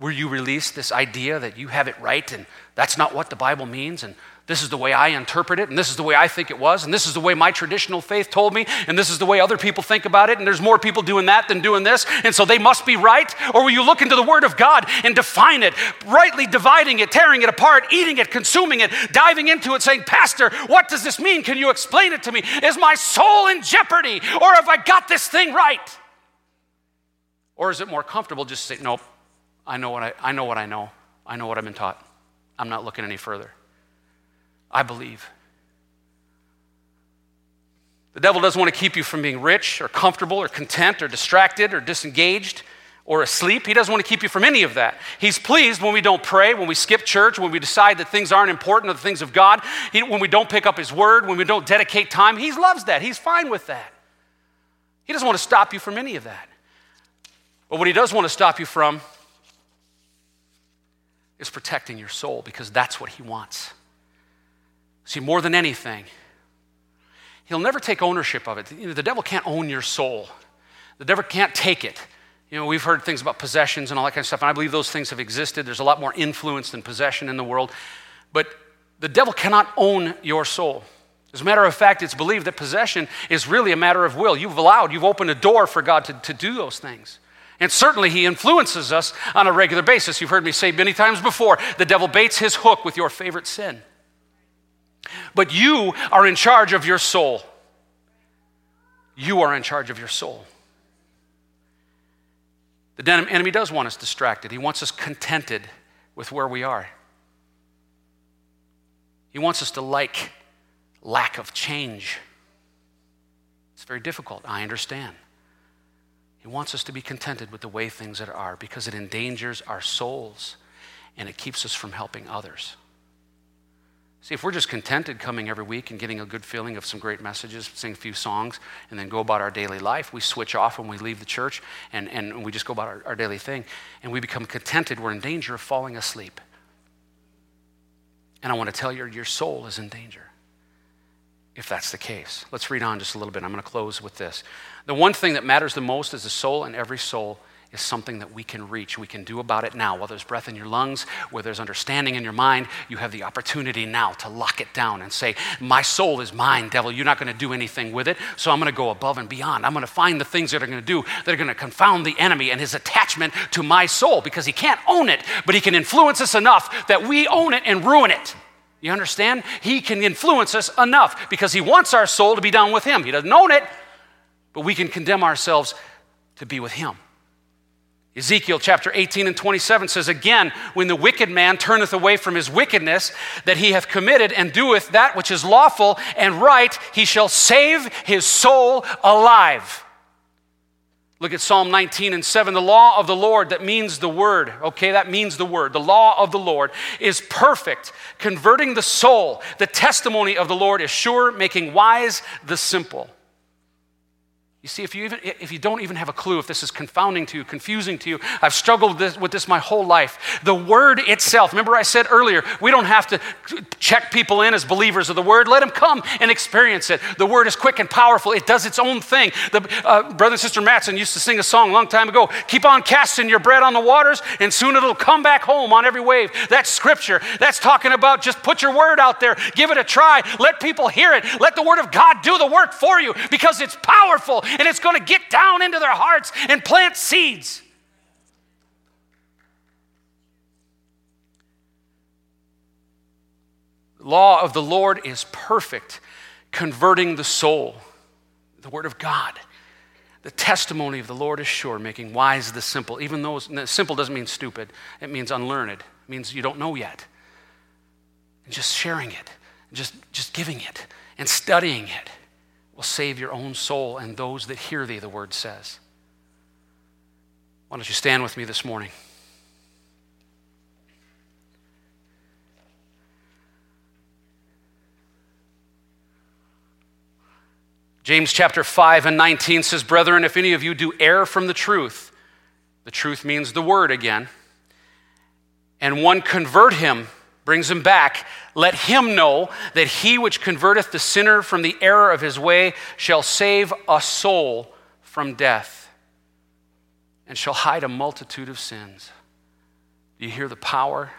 Will 0.02 0.10
you 0.10 0.28
release 0.28 0.70
this 0.70 0.92
idea 0.92 1.38
that 1.38 1.56
you 1.56 1.68
have 1.68 1.88
it 1.88 1.98
right 2.00 2.30
and 2.30 2.44
that's 2.74 2.98
not 2.98 3.14
what 3.14 3.30
the 3.30 3.36
Bible 3.36 3.66
means 3.66 4.02
and 4.02 4.14
this 4.46 4.62
is 4.62 4.70
the 4.70 4.76
way 4.76 4.92
I 4.92 5.08
interpret 5.08 5.60
it, 5.60 5.68
and 5.68 5.78
this 5.78 5.88
is 5.88 5.96
the 5.96 6.02
way 6.02 6.16
I 6.16 6.26
think 6.26 6.50
it 6.50 6.58
was, 6.58 6.84
and 6.84 6.92
this 6.92 7.06
is 7.06 7.14
the 7.14 7.20
way 7.20 7.32
my 7.32 7.52
traditional 7.52 8.00
faith 8.00 8.28
told 8.28 8.52
me, 8.52 8.66
and 8.88 8.98
this 8.98 9.08
is 9.08 9.18
the 9.18 9.26
way 9.26 9.38
other 9.38 9.56
people 9.56 9.84
think 9.84 10.04
about 10.04 10.30
it, 10.30 10.38
and 10.38 10.46
there's 10.46 10.60
more 10.60 10.80
people 10.80 11.02
doing 11.02 11.26
that 11.26 11.46
than 11.46 11.60
doing 11.60 11.84
this, 11.84 12.06
and 12.24 12.34
so 12.34 12.44
they 12.44 12.58
must 12.58 12.84
be 12.84 12.96
right? 12.96 13.32
Or 13.54 13.62
will 13.62 13.70
you 13.70 13.84
look 13.84 14.02
into 14.02 14.16
the 14.16 14.22
Word 14.22 14.42
of 14.42 14.56
God 14.56 14.86
and 15.04 15.14
define 15.14 15.62
it, 15.62 15.74
rightly 16.06 16.46
dividing 16.46 16.98
it, 16.98 17.12
tearing 17.12 17.42
it 17.42 17.48
apart, 17.48 17.92
eating 17.92 18.18
it, 18.18 18.32
consuming 18.32 18.80
it, 18.80 18.90
diving 19.12 19.46
into 19.46 19.74
it, 19.74 19.82
saying, 19.82 20.02
Pastor, 20.06 20.50
what 20.66 20.88
does 20.88 21.04
this 21.04 21.20
mean? 21.20 21.44
Can 21.44 21.56
you 21.56 21.70
explain 21.70 22.12
it 22.12 22.24
to 22.24 22.32
me? 22.32 22.42
Is 22.64 22.76
my 22.76 22.96
soul 22.96 23.46
in 23.46 23.62
jeopardy, 23.62 24.20
or 24.40 24.54
have 24.54 24.68
I 24.68 24.76
got 24.84 25.06
this 25.06 25.28
thing 25.28 25.54
right? 25.54 25.98
Or 27.54 27.70
is 27.70 27.80
it 27.80 27.86
more 27.86 28.02
comfortable 28.02 28.44
just 28.44 28.66
to 28.66 28.76
say, 28.76 28.82
Nope, 28.82 29.02
I 29.66 29.76
know 29.76 29.90
what 29.90 30.02
I, 30.02 30.12
I 30.20 30.32
know 30.32 30.44
what 30.44 30.58
I 30.58 30.66
know. 30.66 30.90
I 31.26 31.36
know 31.36 31.46
what 31.46 31.58
I've 31.58 31.64
been 31.64 31.74
taught. 31.74 32.04
I'm 32.58 32.68
not 32.68 32.84
looking 32.84 33.04
any 33.04 33.16
further. 33.16 33.50
I 34.70 34.82
believe. 34.82 35.28
The 38.14 38.20
devil 38.20 38.40
doesn't 38.40 38.58
want 38.58 38.72
to 38.72 38.78
keep 38.78 38.96
you 38.96 39.02
from 39.02 39.22
being 39.22 39.40
rich 39.40 39.80
or 39.80 39.88
comfortable 39.88 40.38
or 40.38 40.48
content 40.48 41.02
or 41.02 41.08
distracted 41.08 41.72
or 41.72 41.80
disengaged 41.80 42.62
or 43.04 43.22
asleep. 43.22 43.66
He 43.66 43.74
doesn't 43.74 43.90
want 43.90 44.04
to 44.04 44.08
keep 44.08 44.22
you 44.22 44.28
from 44.28 44.44
any 44.44 44.62
of 44.62 44.74
that. 44.74 44.96
He's 45.18 45.38
pleased 45.38 45.80
when 45.80 45.92
we 45.92 46.00
don't 46.00 46.22
pray, 46.22 46.54
when 46.54 46.68
we 46.68 46.74
skip 46.74 47.04
church, 47.04 47.38
when 47.38 47.50
we 47.50 47.58
decide 47.58 47.98
that 47.98 48.08
things 48.08 48.30
aren't 48.30 48.50
important 48.50 48.90
or 48.90 48.94
the 48.94 49.00
things 49.00 49.22
of 49.22 49.32
God, 49.32 49.62
he, 49.92 50.02
when 50.02 50.20
we 50.20 50.28
don't 50.28 50.48
pick 50.48 50.66
up 50.66 50.76
His 50.76 50.92
word, 50.92 51.26
when 51.26 51.38
we 51.38 51.44
don't 51.44 51.66
dedicate 51.66 52.10
time. 52.10 52.36
He 52.36 52.52
loves 52.52 52.84
that. 52.84 53.02
He's 53.02 53.18
fine 53.18 53.50
with 53.50 53.66
that. 53.66 53.92
He 55.04 55.12
doesn't 55.12 55.26
want 55.26 55.36
to 55.36 55.42
stop 55.42 55.72
you 55.72 55.78
from 55.78 55.98
any 55.98 56.16
of 56.16 56.24
that. 56.24 56.48
But 57.68 57.78
what 57.78 57.86
He 57.86 57.92
does 57.92 58.12
want 58.12 58.24
to 58.26 58.28
stop 58.28 58.60
you 58.60 58.66
from 58.66 59.00
is 61.42 61.50
protecting 61.50 61.98
your 61.98 62.08
soul 62.08 62.40
because 62.42 62.70
that's 62.70 62.98
what 62.98 63.10
He 63.10 63.22
wants. 63.22 63.74
See, 65.04 65.20
more 65.20 65.42
than 65.42 65.54
anything, 65.54 66.04
he'll 67.44 67.58
never 67.58 67.80
take 67.80 68.00
ownership 68.00 68.48
of 68.48 68.56
it. 68.56 68.70
You 68.72 68.86
know, 68.86 68.92
the 68.94 69.02
devil 69.02 69.22
can't 69.22 69.46
own 69.46 69.68
your 69.68 69.82
soul, 69.82 70.28
the 70.98 71.04
devil 71.04 71.24
can't 71.24 71.54
take 71.54 71.84
it. 71.84 72.00
You 72.50 72.58
know, 72.58 72.66
we've 72.66 72.82
heard 72.82 73.02
things 73.02 73.22
about 73.22 73.38
possessions 73.38 73.90
and 73.90 73.98
all 73.98 74.04
that 74.04 74.10
kind 74.10 74.20
of 74.20 74.26
stuff, 74.26 74.42
and 74.42 74.50
I 74.50 74.52
believe 74.52 74.72
those 74.72 74.90
things 74.90 75.08
have 75.08 75.18
existed. 75.18 75.64
There's 75.64 75.80
a 75.80 75.84
lot 75.84 76.00
more 76.00 76.12
influence 76.14 76.70
than 76.70 76.82
possession 76.82 77.30
in 77.30 77.38
the 77.38 77.44
world. 77.44 77.72
But 78.30 78.46
the 79.00 79.08
devil 79.08 79.32
cannot 79.32 79.72
own 79.78 80.12
your 80.22 80.44
soul. 80.44 80.84
As 81.32 81.40
a 81.40 81.44
matter 81.44 81.64
of 81.64 81.74
fact, 81.74 82.02
it's 82.02 82.14
believed 82.14 82.46
that 82.46 82.58
possession 82.58 83.08
is 83.30 83.48
really 83.48 83.72
a 83.72 83.76
matter 83.76 84.04
of 84.04 84.16
will. 84.16 84.36
You've 84.36 84.58
allowed, 84.58 84.92
you've 84.92 85.02
opened 85.02 85.30
a 85.30 85.34
door 85.34 85.66
for 85.66 85.80
God 85.80 86.04
to, 86.04 86.12
to 86.12 86.34
do 86.34 86.52
those 86.52 86.78
things. 86.78 87.18
And 87.62 87.70
certainly, 87.70 88.10
he 88.10 88.26
influences 88.26 88.90
us 88.90 89.14
on 89.36 89.46
a 89.46 89.52
regular 89.52 89.84
basis. 89.84 90.20
You've 90.20 90.30
heard 90.30 90.42
me 90.42 90.50
say 90.50 90.72
many 90.72 90.92
times 90.92 91.20
before 91.20 91.58
the 91.78 91.84
devil 91.84 92.08
baits 92.08 92.36
his 92.36 92.56
hook 92.56 92.84
with 92.84 92.96
your 92.96 93.08
favorite 93.08 93.46
sin. 93.46 93.80
But 95.36 95.54
you 95.54 95.94
are 96.10 96.26
in 96.26 96.34
charge 96.34 96.72
of 96.72 96.84
your 96.84 96.98
soul. 96.98 97.40
You 99.14 99.42
are 99.42 99.54
in 99.54 99.62
charge 99.62 99.90
of 99.90 99.98
your 100.00 100.08
soul. 100.08 100.44
The 102.96 103.08
enemy 103.12 103.52
does 103.52 103.70
want 103.70 103.86
us 103.86 103.96
distracted, 103.96 104.50
he 104.50 104.58
wants 104.58 104.82
us 104.82 104.90
contented 104.90 105.62
with 106.16 106.32
where 106.32 106.48
we 106.48 106.64
are. 106.64 106.88
He 109.30 109.38
wants 109.38 109.62
us 109.62 109.70
to 109.72 109.82
like 109.82 110.32
lack 111.00 111.38
of 111.38 111.54
change. 111.54 112.18
It's 113.74 113.84
very 113.84 114.00
difficult, 114.00 114.42
I 114.44 114.64
understand. 114.64 115.14
He 116.42 116.48
wants 116.48 116.74
us 116.74 116.82
to 116.84 116.92
be 116.92 117.00
contented 117.00 117.52
with 117.52 117.60
the 117.60 117.68
way 117.68 117.88
things 117.88 118.20
are 118.20 118.56
because 118.56 118.88
it 118.88 118.94
endangers 118.94 119.62
our 119.62 119.80
souls 119.80 120.56
and 121.16 121.28
it 121.28 121.36
keeps 121.36 121.64
us 121.64 121.72
from 121.72 121.92
helping 121.92 122.28
others. 122.28 122.74
See, 124.22 124.34
if 124.34 124.42
we're 124.42 124.52
just 124.52 124.68
contented 124.68 125.20
coming 125.20 125.48
every 125.48 125.62
week 125.62 125.92
and 125.92 126.00
getting 126.00 126.20
a 126.20 126.26
good 126.26 126.44
feeling 126.44 126.76
of 126.76 126.84
some 126.84 126.98
great 126.98 127.20
messages, 127.20 127.70
sing 127.74 127.92
a 127.92 127.96
few 127.96 128.12
songs, 128.12 128.58
and 128.90 128.98
then 128.98 129.08
go 129.08 129.20
about 129.20 129.40
our 129.40 129.50
daily 129.52 129.78
life, 129.78 130.12
we 130.12 130.20
switch 130.20 130.56
off 130.56 130.80
when 130.80 130.88
we 130.88 130.98
leave 130.98 131.20
the 131.20 131.24
church 131.24 131.62
and, 131.92 132.08
and 132.08 132.44
we 132.44 132.50
just 132.50 132.64
go 132.64 132.72
about 132.72 132.88
our, 132.88 133.02
our 133.06 133.16
daily 133.16 133.38
thing, 133.38 133.64
and 134.02 134.10
we 134.10 134.18
become 134.20 134.44
contented, 134.44 134.98
we're 134.98 135.12
in 135.12 135.20
danger 135.20 135.54
of 135.54 135.60
falling 135.60 135.96
asleep. 135.96 136.40
And 138.42 138.52
I 138.52 138.56
want 138.56 138.72
to 138.72 138.80
tell 138.80 138.92
you, 138.92 139.06
your 139.06 139.24
soul 139.24 139.66
is 139.66 139.78
in 139.78 139.88
danger 139.88 140.31
if 141.54 141.68
that's 141.68 141.90
the 141.90 141.98
case. 141.98 142.44
Let's 142.50 142.70
read 142.70 142.82
on 142.82 142.98
just 142.98 143.14
a 143.14 143.18
little 143.18 143.32
bit. 143.32 143.42
I'm 143.42 143.50
going 143.50 143.62
to 143.62 143.68
close 143.68 144.00
with 144.00 144.16
this. 144.16 144.42
The 144.86 144.94
one 144.94 145.12
thing 145.12 145.34
that 145.34 145.44
matters 145.44 145.74
the 145.74 145.80
most 145.80 146.14
is 146.14 146.22
the 146.22 146.30
soul, 146.30 146.64
and 146.64 146.74
every 146.74 146.98
soul 146.98 147.38
is 147.72 147.80
something 147.80 148.18
that 148.18 148.32
we 148.32 148.44
can 148.44 148.68
reach. 148.68 148.98
We 148.98 149.06
can 149.06 149.24
do 149.24 149.40
about 149.40 149.64
it 149.64 149.74
now. 149.74 149.96
While 149.96 150.06
there's 150.06 150.24
breath 150.24 150.48
in 150.48 150.56
your 150.56 150.66
lungs, 150.66 151.04
where 151.30 151.42
there's 151.42 151.60
understanding 151.60 152.14
in 152.14 152.22
your 152.22 152.32
mind, 152.32 152.68
you 152.88 152.98
have 152.98 153.12
the 153.12 153.22
opportunity 153.22 153.86
now 153.86 154.12
to 154.12 154.28
lock 154.28 154.60
it 154.60 154.72
down 154.74 155.00
and 155.00 155.12
say, 155.12 155.34
My 155.60 155.82
soul 155.82 156.20
is 156.20 156.32
mine, 156.32 156.68
devil. 156.68 156.92
You're 156.92 157.06
not 157.06 157.18
going 157.18 157.32
to 157.32 157.38
do 157.38 157.52
anything 157.52 157.92
with 157.92 158.08
it. 158.08 158.18
So 158.36 158.50
I'm 158.50 158.58
going 158.58 158.70
to 158.70 158.76
go 158.76 158.90
above 158.90 159.18
and 159.18 159.28
beyond. 159.28 159.64
I'm 159.64 159.72
going 159.72 159.86
to 159.86 159.92
find 159.92 160.20
the 160.20 160.24
things 160.24 160.50
that 160.50 160.62
are 160.62 160.66
going 160.66 160.80
to 160.80 160.84
do 160.84 161.02
that 161.24 161.32
are 161.32 161.36
going 161.36 161.48
to 161.48 161.54
confound 161.54 162.04
the 162.04 162.18
enemy 162.18 162.50
and 162.50 162.60
his 162.60 162.74
attachment 162.74 163.32
to 163.52 163.62
my 163.62 163.86
soul 163.86 164.20
because 164.20 164.44
he 164.44 164.52
can't 164.52 164.80
own 164.88 165.08
it, 165.08 165.22
but 165.46 165.54
he 165.54 165.60
can 165.60 165.74
influence 165.74 166.20
us 166.20 166.34
enough 166.34 166.86
that 166.88 167.06
we 167.06 167.26
own 167.28 167.54
it 167.54 167.62
and 167.64 167.84
ruin 167.84 168.10
it. 168.10 168.34
You 168.82 168.90
understand? 168.90 169.44
He 169.62 169.80
can 169.80 170.02
influence 170.02 170.54
us 170.54 170.70
enough 170.76 171.30
because 171.30 171.52
he 171.52 171.60
wants 171.60 171.94
our 171.94 172.06
soul 172.06 172.34
to 172.34 172.42
be 172.42 172.50
down 172.50 172.72
with 172.72 172.84
him. 172.84 173.04
He 173.04 173.12
doesn't 173.12 173.32
own 173.32 173.52
it, 173.52 173.62
but 174.52 174.62
we 174.62 174.74
can 174.74 174.88
condemn 174.88 175.22
ourselves 175.22 175.74
to 176.36 176.44
be 176.44 176.60
with 176.60 176.72
him. 176.72 176.96
Ezekiel 178.14 178.58
chapter 178.58 178.90
18 178.92 179.28
and 179.28 179.36
27 179.36 179.88
says, 179.88 180.08
Again, 180.08 180.52
when 180.74 180.88
the 180.88 180.96
wicked 180.96 181.30
man 181.30 181.56
turneth 181.56 181.94
away 181.94 182.18
from 182.18 182.34
his 182.34 182.50
wickedness 182.50 183.12
that 183.46 183.56
he 183.56 183.72
hath 183.72 183.88
committed 183.88 184.32
and 184.32 184.52
doeth 184.52 184.90
that 184.90 185.16
which 185.16 185.30
is 185.30 185.44
lawful 185.44 185.98
and 186.16 186.42
right, 186.42 186.76
he 186.92 187.06
shall 187.06 187.28
save 187.28 187.86
his 188.04 188.26
soul 188.26 188.84
alive. 189.02 189.84
Look 191.22 191.32
at 191.32 191.40
Psalm 191.40 191.70
19 191.70 192.14
and 192.14 192.24
7. 192.24 192.52
The 192.52 192.60
law 192.60 192.98
of 192.98 193.06
the 193.06 193.14
Lord, 193.14 193.50
that 193.50 193.64
means 193.64 194.00
the 194.00 194.08
word, 194.08 194.52
okay, 194.60 194.90
that 194.90 195.08
means 195.08 195.36
the 195.36 195.46
word. 195.46 195.72
The 195.72 195.78
law 195.78 196.20
of 196.20 196.32
the 196.32 196.38
Lord 196.38 196.72
is 196.98 197.20
perfect, 197.30 197.92
converting 198.18 198.74
the 198.74 198.82
soul. 198.82 199.40
The 199.58 199.68
testimony 199.68 200.36
of 200.36 200.48
the 200.48 200.56
Lord 200.56 200.82
is 200.82 200.90
sure, 200.90 201.30
making 201.30 201.74
wise 201.74 202.22
the 202.44 202.56
simple. 202.56 203.08
You 204.62 204.68
see, 204.68 204.84
if 204.84 204.94
you, 204.94 205.04
even, 205.04 205.18
if 205.24 205.50
you 205.50 205.58
don't 205.58 205.80
even 205.80 205.96
have 205.96 206.08
a 206.08 206.12
clue 206.12 206.38
if 206.38 206.46
this 206.46 206.62
is 206.62 206.70
confounding 206.70 207.26
to 207.26 207.38
you, 207.38 207.42
confusing 207.42 207.98
to 207.98 208.08
you, 208.08 208.20
I've 208.40 208.54
struggled 208.54 208.96
this, 208.96 209.18
with 209.18 209.32
this 209.32 209.48
my 209.48 209.58
whole 209.58 209.84
life. 209.84 210.40
The 210.44 210.54
Word 210.54 211.00
itself, 211.00 211.52
remember 211.52 211.74
I 211.74 211.82
said 211.82 212.06
earlier, 212.08 212.44
we 212.60 212.70
don't 212.70 212.84
have 212.84 213.08
to 213.08 213.20
check 213.80 214.12
people 214.12 214.42
in 214.42 214.54
as 214.54 214.64
believers 214.64 215.10
of 215.10 215.16
the 215.16 215.22
Word. 215.22 215.48
Let 215.48 215.60
them 215.60 215.70
come 215.70 216.00
and 216.20 216.30
experience 216.30 216.90
it. 216.90 217.00
The 217.18 217.26
Word 217.26 217.48
is 217.48 217.56
quick 217.56 217.80
and 217.80 217.90
powerful, 217.90 218.30
it 218.30 218.46
does 218.46 218.64
its 218.64 218.78
own 218.78 219.00
thing. 219.00 219.32
The, 219.50 219.68
uh, 219.84 220.12
Brother 220.12 220.34
and 220.34 220.40
Sister 220.40 220.60
Matson 220.60 220.96
used 220.96 221.14
to 221.14 221.18
sing 221.18 221.40
a 221.40 221.42
song 221.42 221.70
a 221.70 221.72
long 221.72 221.88
time 221.88 222.08
ago 222.08 222.30
Keep 222.46 222.64
on 222.64 222.82
casting 222.82 223.28
your 223.28 223.40
bread 223.40 223.64
on 223.64 223.72
the 223.72 223.80
waters, 223.80 224.22
and 224.38 224.54
soon 224.54 224.76
it'll 224.76 224.94
come 224.94 225.24
back 225.24 225.42
home 225.42 225.72
on 225.72 225.84
every 225.84 226.00
wave. 226.00 226.30
That's 226.48 226.70
Scripture. 226.70 227.20
That's 227.40 227.58
talking 227.58 227.90
about 227.90 228.22
just 228.22 228.40
put 228.44 228.62
your 228.62 228.76
Word 228.76 229.00
out 229.00 229.18
there, 229.18 229.36
give 229.56 229.72
it 229.72 229.76
a 229.76 229.82
try, 229.82 230.22
let 230.38 230.60
people 230.60 230.86
hear 230.86 231.14
it, 231.14 231.24
let 231.40 231.56
the 231.56 231.64
Word 231.64 231.80
of 231.80 231.90
God 231.90 232.18
do 232.22 232.38
the 232.38 232.46
work 232.46 232.72
for 232.72 233.00
you 233.00 233.12
because 233.28 233.60
it's 233.60 233.76
powerful 233.82 234.44
and 234.58 234.68
it's 234.68 234.78
going 234.78 234.98
to 234.98 235.04
get 235.04 235.30
down 235.30 235.62
into 235.62 235.78
their 235.78 235.94
hearts 235.94 236.32
and 236.48 236.64
plant 236.64 236.96
seeds. 236.96 237.62
Law 243.98 244.42
of 244.42 244.52
the 244.52 244.62
Lord 244.62 245.00
is 245.04 245.26
perfect, 245.30 246.00
converting 246.50 247.16
the 247.16 247.24
soul. 247.24 247.76
The 248.60 248.68
word 248.68 248.86
of 248.86 248.98
God. 248.98 249.38
The 250.22 250.30
testimony 250.30 250.98
of 250.98 251.06
the 251.06 251.14
Lord 251.14 251.40
is 251.40 251.46
sure, 251.46 251.78
making 251.78 252.12
wise 252.12 252.52
the 252.52 252.62
simple. 252.62 253.00
Even 253.00 253.22
though 253.22 253.38
simple 253.38 253.96
doesn't 253.96 254.14
mean 254.14 254.26
stupid, 254.26 254.72
it 255.00 255.10
means 255.10 255.30
unlearned. 255.30 255.80
It 255.80 256.08
means 256.08 256.34
you 256.34 256.42
don't 256.42 256.58
know 256.58 256.74
yet. 256.74 257.06
And 258.44 258.52
just 258.52 258.74
sharing 258.74 259.10
it, 259.10 259.30
just, 259.72 259.94
just 260.12 260.32
giving 260.32 260.60
it, 260.60 260.86
and 261.18 261.28
studying 261.28 261.84
it 261.84 262.10
will 262.82 262.86
save 262.86 263.20
your 263.20 263.32
own 263.32 263.54
soul 263.54 263.96
and 263.96 264.16
those 264.16 264.48
that 264.48 264.58
hear 264.58 264.84
thee, 264.86 264.98
the 264.98 265.08
word 265.08 265.32
says. 265.32 265.78
Why 267.68 267.76
don't 267.76 267.88
you 267.88 267.94
stand 267.94 268.24
with 268.24 268.36
me 268.36 268.42
this 268.42 268.64
morning? 268.64 268.90
James 278.02 278.32
chapter 278.32 278.64
5 278.64 279.06
and 279.06 279.16
19 279.16 279.62
says, 279.62 279.84
Brethren, 279.84 280.24
if 280.24 280.36
any 280.36 280.52
of 280.52 280.64
you 280.64 280.74
do 280.74 280.92
err 280.98 281.24
from 281.24 281.46
the 281.46 281.54
truth, 281.54 282.10
the 282.82 282.90
truth 282.90 283.24
means 283.24 283.52
the 283.52 283.62
word 283.62 283.92
again, 283.92 284.28
and 285.80 286.02
one 286.02 286.20
convert 286.20 286.72
him 286.72 287.06
brings 287.44 287.70
him 287.70 287.82
back. 287.82 288.26
Let 288.54 288.74
him 288.74 289.14
know 289.14 289.50
that 289.74 289.88
he 289.88 290.18
which 290.18 290.40
converteth 290.40 290.90
the 290.90 290.98
sinner 290.98 291.42
from 291.42 291.62
the 291.62 291.76
error 291.80 292.10
of 292.10 292.20
his 292.20 292.38
way 292.38 292.74
shall 292.96 293.22
save 293.22 293.72
a 293.88 294.00
soul 294.00 294.72
from 295.00 295.34
death 295.34 295.88
and 297.26 297.36
shall 297.36 297.54
hide 297.54 297.84
a 297.84 297.88
multitude 297.88 298.48
of 298.48 298.58
sins. 298.58 299.10
Do 300.18 300.26
you 300.26 300.30
hear 300.30 300.48
the 300.48 300.56
power 300.56 301.10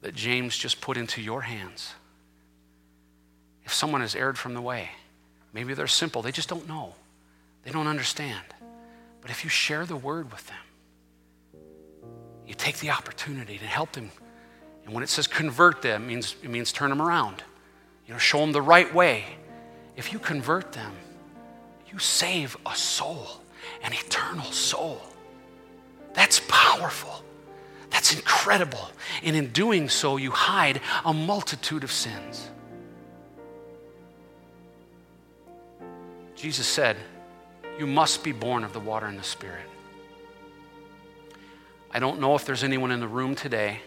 that 0.00 0.14
James 0.14 0.56
just 0.56 0.80
put 0.80 0.96
into 0.96 1.20
your 1.20 1.42
hands? 1.42 1.94
If 3.64 3.72
someone 3.72 4.00
has 4.00 4.14
erred 4.14 4.38
from 4.38 4.54
the 4.54 4.62
way, 4.62 4.90
maybe 5.52 5.74
they're 5.74 5.86
simple, 5.86 6.22
they 6.22 6.32
just 6.32 6.48
don't 6.48 6.66
know, 6.66 6.94
they 7.64 7.70
don't 7.70 7.86
understand. 7.86 8.44
But 9.20 9.30
if 9.30 9.44
you 9.44 9.50
share 9.50 9.84
the 9.84 9.96
word 9.96 10.32
with 10.32 10.46
them, 10.46 10.56
you 12.46 12.54
take 12.54 12.78
the 12.78 12.90
opportunity 12.90 13.58
to 13.58 13.66
help 13.66 13.92
them 13.92 14.10
and 14.88 14.94
when 14.94 15.04
it 15.04 15.10
says 15.10 15.26
convert 15.26 15.82
them, 15.82 16.04
it 16.04 16.06
means, 16.06 16.34
it 16.42 16.48
means 16.48 16.72
turn 16.72 16.88
them 16.88 17.02
around. 17.02 17.42
You 18.06 18.14
know, 18.14 18.18
show 18.18 18.38
them 18.38 18.52
the 18.52 18.62
right 18.62 18.92
way. 18.94 19.26
If 19.98 20.14
you 20.14 20.18
convert 20.18 20.72
them, 20.72 20.94
you 21.92 21.98
save 21.98 22.56
a 22.64 22.74
soul, 22.74 23.28
an 23.82 23.92
eternal 23.92 24.50
soul. 24.50 25.02
That's 26.14 26.40
powerful. 26.48 27.22
That's 27.90 28.14
incredible. 28.14 28.88
And 29.22 29.36
in 29.36 29.48
doing 29.48 29.90
so, 29.90 30.16
you 30.16 30.30
hide 30.30 30.80
a 31.04 31.12
multitude 31.12 31.84
of 31.84 31.92
sins. 31.92 32.48
Jesus 36.34 36.66
said, 36.66 36.96
You 37.78 37.86
must 37.86 38.24
be 38.24 38.32
born 38.32 38.64
of 38.64 38.72
the 38.72 38.80
water 38.80 39.04
and 39.04 39.18
the 39.18 39.22
Spirit. 39.22 39.66
I 41.90 41.98
don't 41.98 42.20
know 42.20 42.34
if 42.36 42.46
there's 42.46 42.64
anyone 42.64 42.90
in 42.90 43.00
the 43.00 43.06
room 43.06 43.34
today 43.34 43.80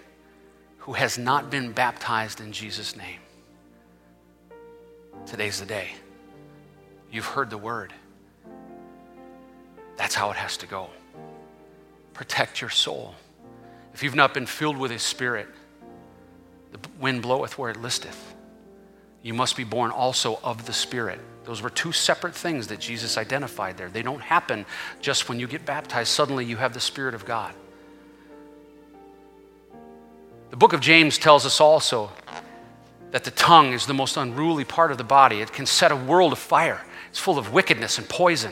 who 0.82 0.94
has 0.94 1.18
not 1.18 1.52
been 1.52 1.72
baptized 1.72 2.42
in 2.42 2.52
Jesus' 2.52 2.96
name. 2.96 3.20
Today's 5.26 5.60
the 5.60 5.66
day. 5.66 5.90
You've 7.12 7.26
heard 7.26 7.50
the 7.50 7.58
word. 7.58 7.94
That's 9.96 10.16
how 10.16 10.32
it 10.32 10.38
has 10.38 10.58
to 10.58 10.68
go. 10.68 10.90
Protect 12.14 12.62
your 12.62 12.72
soul. 12.72 13.14
If 13.94 14.02
you've 14.02 14.16
not 14.16 14.34
been 14.34 14.48
filled 14.48 14.78
with 14.78 14.90
His 14.90 15.04
Spirit, 15.04 15.48
the 16.72 16.80
wind 17.00 17.22
bloweth 17.22 17.60
where 17.60 17.70
it 17.70 17.80
listeth. 17.80 18.34
You 19.22 19.36
must 19.36 19.56
be 19.56 19.64
born 19.64 19.92
also 19.92 20.40
of 20.44 20.66
the 20.66 20.74
Spirit. 20.74 21.20
Those 21.44 21.62
were 21.62 21.70
two 21.70 21.92
separate 21.92 22.34
things 22.34 22.68
that 22.68 22.80
Jesus 22.80 23.20
identified 23.20 23.78
there. 23.78 23.90
They 23.90 24.02
don't 24.02 24.22
happen 24.22 24.66
just 25.00 25.30
when 25.30 25.40
you 25.40 25.46
get 25.46 25.64
baptized, 25.64 26.10
suddenly 26.10 26.46
you 26.46 26.58
have 26.58 26.74
the 26.74 26.80
Spirit 26.80 27.14
of 27.14 27.26
God. 27.26 27.54
The 30.52 30.58
book 30.58 30.74
of 30.74 30.82
James 30.82 31.18
tells 31.18 31.46
us 31.46 31.62
also 31.62 32.12
that 33.12 33.24
the 33.24 33.32
tongue 33.32 33.72
is 33.72 33.86
the 33.86 33.94
most 33.94 34.18
unruly 34.18 34.66
part 34.66 34.92
of 34.92 34.98
the 34.98 35.04
body. 35.04 35.40
It 35.40 35.54
can 35.54 35.66
set 35.66 35.94
a 35.94 35.96
world 35.96 36.34
afire, 36.34 36.82
it's 37.10 37.20
full 37.20 37.40
of 37.40 37.54
wickedness 37.54 37.98
and 37.98 38.08
poison. 38.08 38.52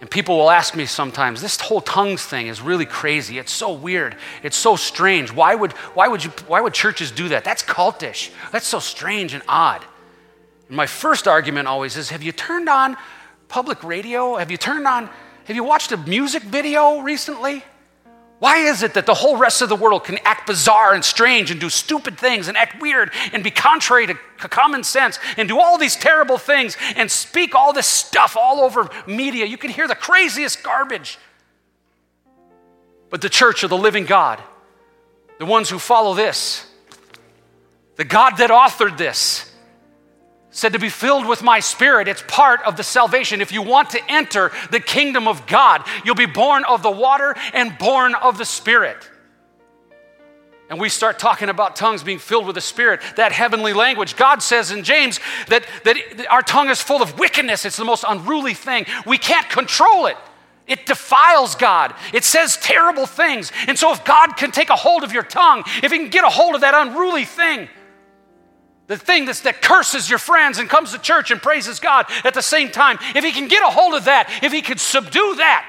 And 0.00 0.10
people 0.10 0.36
will 0.36 0.50
ask 0.50 0.76
me 0.76 0.86
sometimes, 0.86 1.40
this 1.40 1.60
whole 1.60 1.80
tongues 1.80 2.24
thing 2.24 2.48
is 2.48 2.60
really 2.60 2.86
crazy. 2.86 3.38
It's 3.38 3.52
so 3.52 3.72
weird. 3.72 4.16
It's 4.42 4.56
so 4.56 4.74
strange. 4.74 5.32
Why 5.32 5.54
would, 5.54 5.72
why 5.94 6.08
would, 6.08 6.24
you, 6.24 6.30
why 6.48 6.60
would 6.60 6.74
churches 6.74 7.12
do 7.12 7.28
that? 7.28 7.44
That's 7.44 7.62
cultish. 7.62 8.30
That's 8.50 8.66
so 8.66 8.80
strange 8.80 9.32
and 9.32 9.44
odd. 9.46 9.84
And 10.66 10.76
my 10.76 10.86
first 10.86 11.28
argument 11.28 11.68
always 11.68 11.96
is 11.96 12.10
have 12.10 12.22
you 12.22 12.32
turned 12.32 12.68
on 12.68 12.96
public 13.46 13.84
radio? 13.84 14.36
Have 14.38 14.50
you 14.50 14.56
turned 14.56 14.88
on, 14.88 15.08
have 15.44 15.54
you 15.54 15.62
watched 15.62 15.92
a 15.92 15.96
music 15.96 16.42
video 16.42 16.98
recently? 17.00 17.62
Why 18.42 18.56
is 18.56 18.82
it 18.82 18.94
that 18.94 19.06
the 19.06 19.14
whole 19.14 19.36
rest 19.36 19.62
of 19.62 19.68
the 19.68 19.76
world 19.76 20.02
can 20.02 20.18
act 20.24 20.48
bizarre 20.48 20.94
and 20.94 21.04
strange 21.04 21.52
and 21.52 21.60
do 21.60 21.70
stupid 21.70 22.18
things 22.18 22.48
and 22.48 22.56
act 22.56 22.82
weird 22.82 23.12
and 23.32 23.44
be 23.44 23.52
contrary 23.52 24.08
to 24.08 24.14
common 24.48 24.82
sense 24.82 25.20
and 25.36 25.48
do 25.48 25.60
all 25.60 25.78
these 25.78 25.94
terrible 25.94 26.38
things 26.38 26.76
and 26.96 27.08
speak 27.08 27.54
all 27.54 27.72
this 27.72 27.86
stuff 27.86 28.36
all 28.36 28.58
over 28.62 28.90
media? 29.06 29.44
You 29.44 29.56
can 29.56 29.70
hear 29.70 29.86
the 29.86 29.94
craziest 29.94 30.64
garbage. 30.64 31.20
But 33.10 33.20
the 33.20 33.28
church 33.28 33.62
of 33.62 33.70
the 33.70 33.78
living 33.78 34.06
God, 34.06 34.42
the 35.38 35.46
ones 35.46 35.70
who 35.70 35.78
follow 35.78 36.12
this, 36.12 36.66
the 37.94 38.04
God 38.04 38.38
that 38.38 38.50
authored 38.50 38.98
this, 38.98 39.51
said 40.52 40.74
to 40.74 40.78
be 40.78 40.88
filled 40.88 41.26
with 41.26 41.42
my 41.42 41.58
spirit. 41.60 42.06
It's 42.06 42.22
part 42.28 42.62
of 42.62 42.76
the 42.76 42.84
salvation. 42.84 43.40
If 43.40 43.52
you 43.52 43.62
want 43.62 43.90
to 43.90 44.00
enter 44.08 44.52
the 44.70 44.80
kingdom 44.80 45.26
of 45.26 45.46
God, 45.46 45.84
you'll 46.04 46.14
be 46.14 46.26
born 46.26 46.64
of 46.64 46.82
the 46.82 46.90
water 46.90 47.34
and 47.52 47.76
born 47.78 48.14
of 48.14 48.38
the 48.38 48.44
spirit. 48.44 49.10
And 50.72 50.80
we 50.80 50.88
start 50.88 51.18
talking 51.18 51.50
about 51.50 51.76
tongues 51.76 52.02
being 52.02 52.18
filled 52.18 52.46
with 52.46 52.54
the 52.54 52.62
Spirit, 52.62 53.02
that 53.16 53.30
heavenly 53.30 53.74
language. 53.74 54.16
God 54.16 54.42
says 54.42 54.70
in 54.70 54.84
James 54.84 55.20
that, 55.48 55.66
that 55.84 55.98
our 56.30 56.40
tongue 56.40 56.70
is 56.70 56.80
full 56.80 57.02
of 57.02 57.18
wickedness. 57.18 57.66
It's 57.66 57.76
the 57.76 57.84
most 57.84 58.06
unruly 58.08 58.54
thing. 58.54 58.86
We 59.04 59.18
can't 59.18 59.46
control 59.50 60.06
it. 60.06 60.16
It 60.66 60.86
defiles 60.86 61.56
God. 61.56 61.94
It 62.14 62.24
says 62.24 62.56
terrible 62.56 63.04
things. 63.04 63.52
And 63.68 63.78
so, 63.78 63.92
if 63.92 64.02
God 64.06 64.38
can 64.38 64.50
take 64.50 64.70
a 64.70 64.76
hold 64.76 65.04
of 65.04 65.12
your 65.12 65.24
tongue, 65.24 65.64
if 65.82 65.92
He 65.92 65.98
can 65.98 66.08
get 66.08 66.24
a 66.24 66.30
hold 66.30 66.54
of 66.54 66.62
that 66.62 66.74
unruly 66.74 67.26
thing, 67.26 67.68
the 68.92 68.98
thing 68.98 69.24
that's, 69.24 69.40
that 69.40 69.62
curses 69.62 70.10
your 70.10 70.18
friends 70.18 70.58
and 70.58 70.68
comes 70.68 70.92
to 70.92 70.98
church 70.98 71.30
and 71.30 71.40
praises 71.40 71.80
God 71.80 72.06
at 72.24 72.34
the 72.34 72.42
same 72.42 72.70
time, 72.70 72.98
if 73.14 73.24
he 73.24 73.32
can 73.32 73.48
get 73.48 73.62
a 73.62 73.70
hold 73.70 73.94
of 73.94 74.04
that, 74.04 74.30
if 74.42 74.52
he 74.52 74.60
can 74.60 74.76
subdue 74.76 75.36
that, 75.36 75.66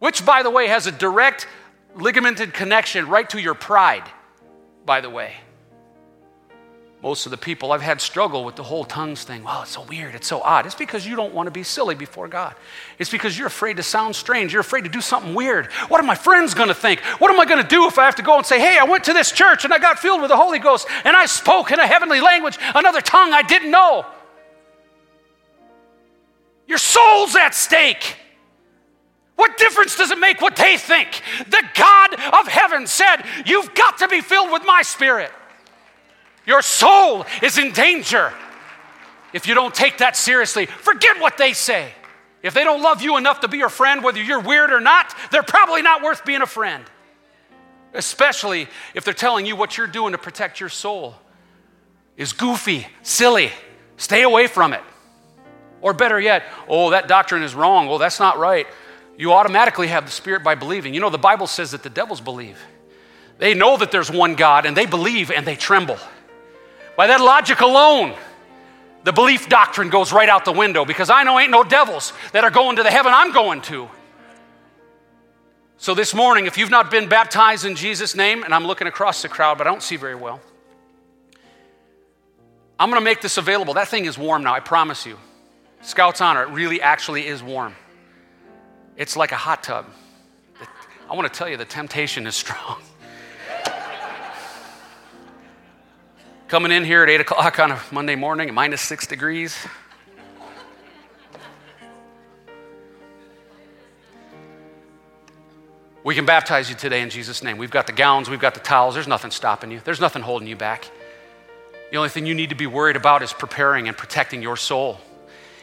which, 0.00 0.26
by 0.26 0.42
the 0.42 0.50
way, 0.50 0.66
has 0.66 0.86
a 0.86 0.92
direct 0.92 1.46
ligamented 1.94 2.52
connection 2.52 3.08
right 3.08 3.30
to 3.30 3.40
your 3.40 3.54
pride, 3.54 4.04
by 4.84 5.00
the 5.00 5.10
way 5.10 5.34
most 7.02 7.26
of 7.26 7.30
the 7.30 7.36
people 7.36 7.70
I've 7.70 7.82
had 7.82 8.00
struggle 8.00 8.44
with 8.44 8.56
the 8.56 8.64
whole 8.64 8.84
tongues 8.84 9.22
thing. 9.22 9.44
Well, 9.44 9.62
it's 9.62 9.70
so 9.70 9.82
weird, 9.82 10.16
it's 10.16 10.26
so 10.26 10.40
odd. 10.40 10.66
It's 10.66 10.74
because 10.74 11.06
you 11.06 11.14
don't 11.14 11.32
want 11.32 11.46
to 11.46 11.52
be 11.52 11.62
silly 11.62 11.94
before 11.94 12.26
God. 12.26 12.56
It's 12.98 13.10
because 13.10 13.38
you're 13.38 13.46
afraid 13.46 13.76
to 13.76 13.84
sound 13.84 14.16
strange. 14.16 14.52
You're 14.52 14.62
afraid 14.62 14.82
to 14.82 14.90
do 14.90 15.00
something 15.00 15.32
weird. 15.32 15.66
What 15.86 16.00
are 16.00 16.06
my 16.06 16.16
friends 16.16 16.54
going 16.54 16.68
to 16.68 16.74
think? 16.74 17.00
What 17.20 17.30
am 17.30 17.38
I 17.38 17.44
going 17.44 17.62
to 17.62 17.68
do 17.68 17.86
if 17.86 17.98
I 17.98 18.04
have 18.04 18.16
to 18.16 18.22
go 18.22 18.36
and 18.36 18.44
say, 18.44 18.58
hey, 18.58 18.78
I 18.78 18.84
went 18.84 19.04
to 19.04 19.12
this 19.12 19.30
church 19.30 19.64
and 19.64 19.72
I 19.72 19.78
got 19.78 20.00
filled 20.00 20.20
with 20.20 20.30
the 20.30 20.36
Holy 20.36 20.58
Ghost 20.58 20.88
and 21.04 21.16
I 21.16 21.26
spoke 21.26 21.70
in 21.70 21.78
a 21.78 21.86
heavenly 21.86 22.20
language, 22.20 22.58
another 22.74 23.00
tongue 23.00 23.32
I 23.32 23.42
didn't 23.42 23.70
know? 23.70 24.04
Your 26.66 26.78
soul's 26.78 27.36
at 27.36 27.54
stake. 27.54 28.16
What 29.36 29.56
difference 29.56 29.96
does 29.96 30.10
it 30.10 30.18
make 30.18 30.40
what 30.40 30.56
they 30.56 30.76
think? 30.76 31.22
The 31.48 31.62
God 31.74 32.14
of 32.40 32.48
heaven 32.48 32.88
said, 32.88 33.18
You've 33.46 33.72
got 33.72 33.98
to 33.98 34.08
be 34.08 34.20
filled 34.20 34.50
with 34.50 34.64
my 34.66 34.82
spirit. 34.82 35.30
Your 36.48 36.62
soul 36.62 37.26
is 37.42 37.58
in 37.58 37.72
danger 37.72 38.32
if 39.34 39.46
you 39.46 39.54
don't 39.54 39.74
take 39.74 39.98
that 39.98 40.16
seriously. 40.16 40.64
Forget 40.64 41.20
what 41.20 41.36
they 41.36 41.52
say. 41.52 41.92
If 42.42 42.54
they 42.54 42.64
don't 42.64 42.80
love 42.80 43.02
you 43.02 43.18
enough 43.18 43.40
to 43.40 43.48
be 43.48 43.58
your 43.58 43.68
friend, 43.68 44.02
whether 44.02 44.22
you're 44.22 44.40
weird 44.40 44.72
or 44.72 44.80
not, 44.80 45.14
they're 45.30 45.42
probably 45.42 45.82
not 45.82 46.02
worth 46.02 46.24
being 46.24 46.40
a 46.40 46.46
friend. 46.46 46.82
Especially 47.92 48.66
if 48.94 49.04
they're 49.04 49.12
telling 49.12 49.44
you 49.44 49.56
what 49.56 49.76
you're 49.76 49.86
doing 49.86 50.12
to 50.12 50.18
protect 50.18 50.58
your 50.58 50.70
soul 50.70 51.16
is 52.16 52.32
goofy, 52.32 52.86
silly. 53.02 53.52
Stay 53.98 54.22
away 54.22 54.46
from 54.46 54.72
it. 54.72 54.80
Or 55.82 55.92
better 55.92 56.18
yet, 56.18 56.44
oh, 56.66 56.90
that 56.90 57.08
doctrine 57.08 57.42
is 57.42 57.54
wrong. 57.54 57.90
Oh, 57.90 57.98
that's 57.98 58.20
not 58.20 58.38
right. 58.38 58.66
You 59.18 59.34
automatically 59.34 59.88
have 59.88 60.06
the 60.06 60.10
Spirit 60.10 60.42
by 60.42 60.54
believing. 60.54 60.94
You 60.94 61.00
know, 61.00 61.10
the 61.10 61.18
Bible 61.18 61.46
says 61.46 61.72
that 61.72 61.82
the 61.82 61.90
devils 61.90 62.22
believe. 62.22 62.58
They 63.36 63.52
know 63.52 63.76
that 63.76 63.92
there's 63.92 64.10
one 64.10 64.34
God 64.34 64.64
and 64.64 64.74
they 64.74 64.86
believe 64.86 65.30
and 65.30 65.46
they 65.46 65.54
tremble. 65.54 65.98
By 66.98 67.06
that 67.06 67.20
logic 67.20 67.60
alone, 67.60 68.12
the 69.04 69.12
belief 69.12 69.48
doctrine 69.48 69.88
goes 69.88 70.12
right 70.12 70.28
out 70.28 70.44
the 70.44 70.50
window 70.50 70.84
because 70.84 71.10
I 71.10 71.22
know 71.22 71.38
ain't 71.38 71.52
no 71.52 71.62
devils 71.62 72.12
that 72.32 72.42
are 72.42 72.50
going 72.50 72.74
to 72.74 72.82
the 72.82 72.90
heaven 72.90 73.12
I'm 73.14 73.30
going 73.30 73.60
to. 73.62 73.88
So 75.76 75.94
this 75.94 76.12
morning, 76.12 76.46
if 76.46 76.58
you've 76.58 76.72
not 76.72 76.90
been 76.90 77.08
baptized 77.08 77.64
in 77.64 77.76
Jesus' 77.76 78.16
name, 78.16 78.42
and 78.42 78.52
I'm 78.52 78.66
looking 78.66 78.88
across 78.88 79.22
the 79.22 79.28
crowd, 79.28 79.58
but 79.58 79.68
I 79.68 79.70
don't 79.70 79.80
see 79.80 79.94
very 79.94 80.16
well, 80.16 80.40
I'm 82.80 82.90
going 82.90 83.00
to 83.00 83.04
make 83.04 83.20
this 83.20 83.36
available. 83.36 83.74
That 83.74 83.86
thing 83.86 84.06
is 84.06 84.18
warm 84.18 84.42
now, 84.42 84.54
I 84.54 84.58
promise 84.58 85.06
you. 85.06 85.18
Scouts 85.82 86.20
Honor, 86.20 86.42
it 86.42 86.48
really 86.48 86.82
actually 86.82 87.28
is 87.28 87.44
warm. 87.44 87.76
It's 88.96 89.16
like 89.16 89.30
a 89.30 89.36
hot 89.36 89.62
tub. 89.62 89.86
I 91.08 91.14
want 91.14 91.32
to 91.32 91.38
tell 91.38 91.48
you, 91.48 91.56
the 91.56 91.64
temptation 91.64 92.26
is 92.26 92.34
strong. 92.44 92.82
Coming 96.48 96.72
in 96.72 96.82
here 96.82 97.02
at 97.02 97.10
8 97.10 97.20
o'clock 97.20 97.58
on 97.58 97.72
a 97.72 97.80
Monday 97.92 98.14
morning 98.14 98.54
minus 98.54 98.80
six 98.80 99.06
degrees. 99.06 99.54
We 106.02 106.14
can 106.14 106.24
baptize 106.24 106.70
you 106.70 106.74
today 106.74 107.02
in 107.02 107.10
Jesus' 107.10 107.42
name. 107.42 107.58
We've 107.58 107.70
got 107.70 107.86
the 107.86 107.92
gowns, 107.92 108.30
we've 108.30 108.40
got 108.40 108.54
the 108.54 108.60
towels. 108.60 108.94
There's 108.94 109.06
nothing 109.06 109.30
stopping 109.30 109.70
you, 109.70 109.82
there's 109.84 110.00
nothing 110.00 110.22
holding 110.22 110.48
you 110.48 110.56
back. 110.56 110.90
The 111.90 111.98
only 111.98 112.08
thing 112.08 112.24
you 112.24 112.34
need 112.34 112.48
to 112.48 112.54
be 112.54 112.66
worried 112.66 112.96
about 112.96 113.22
is 113.22 113.34
preparing 113.34 113.86
and 113.86 113.94
protecting 113.94 114.40
your 114.40 114.56
soul. 114.56 114.98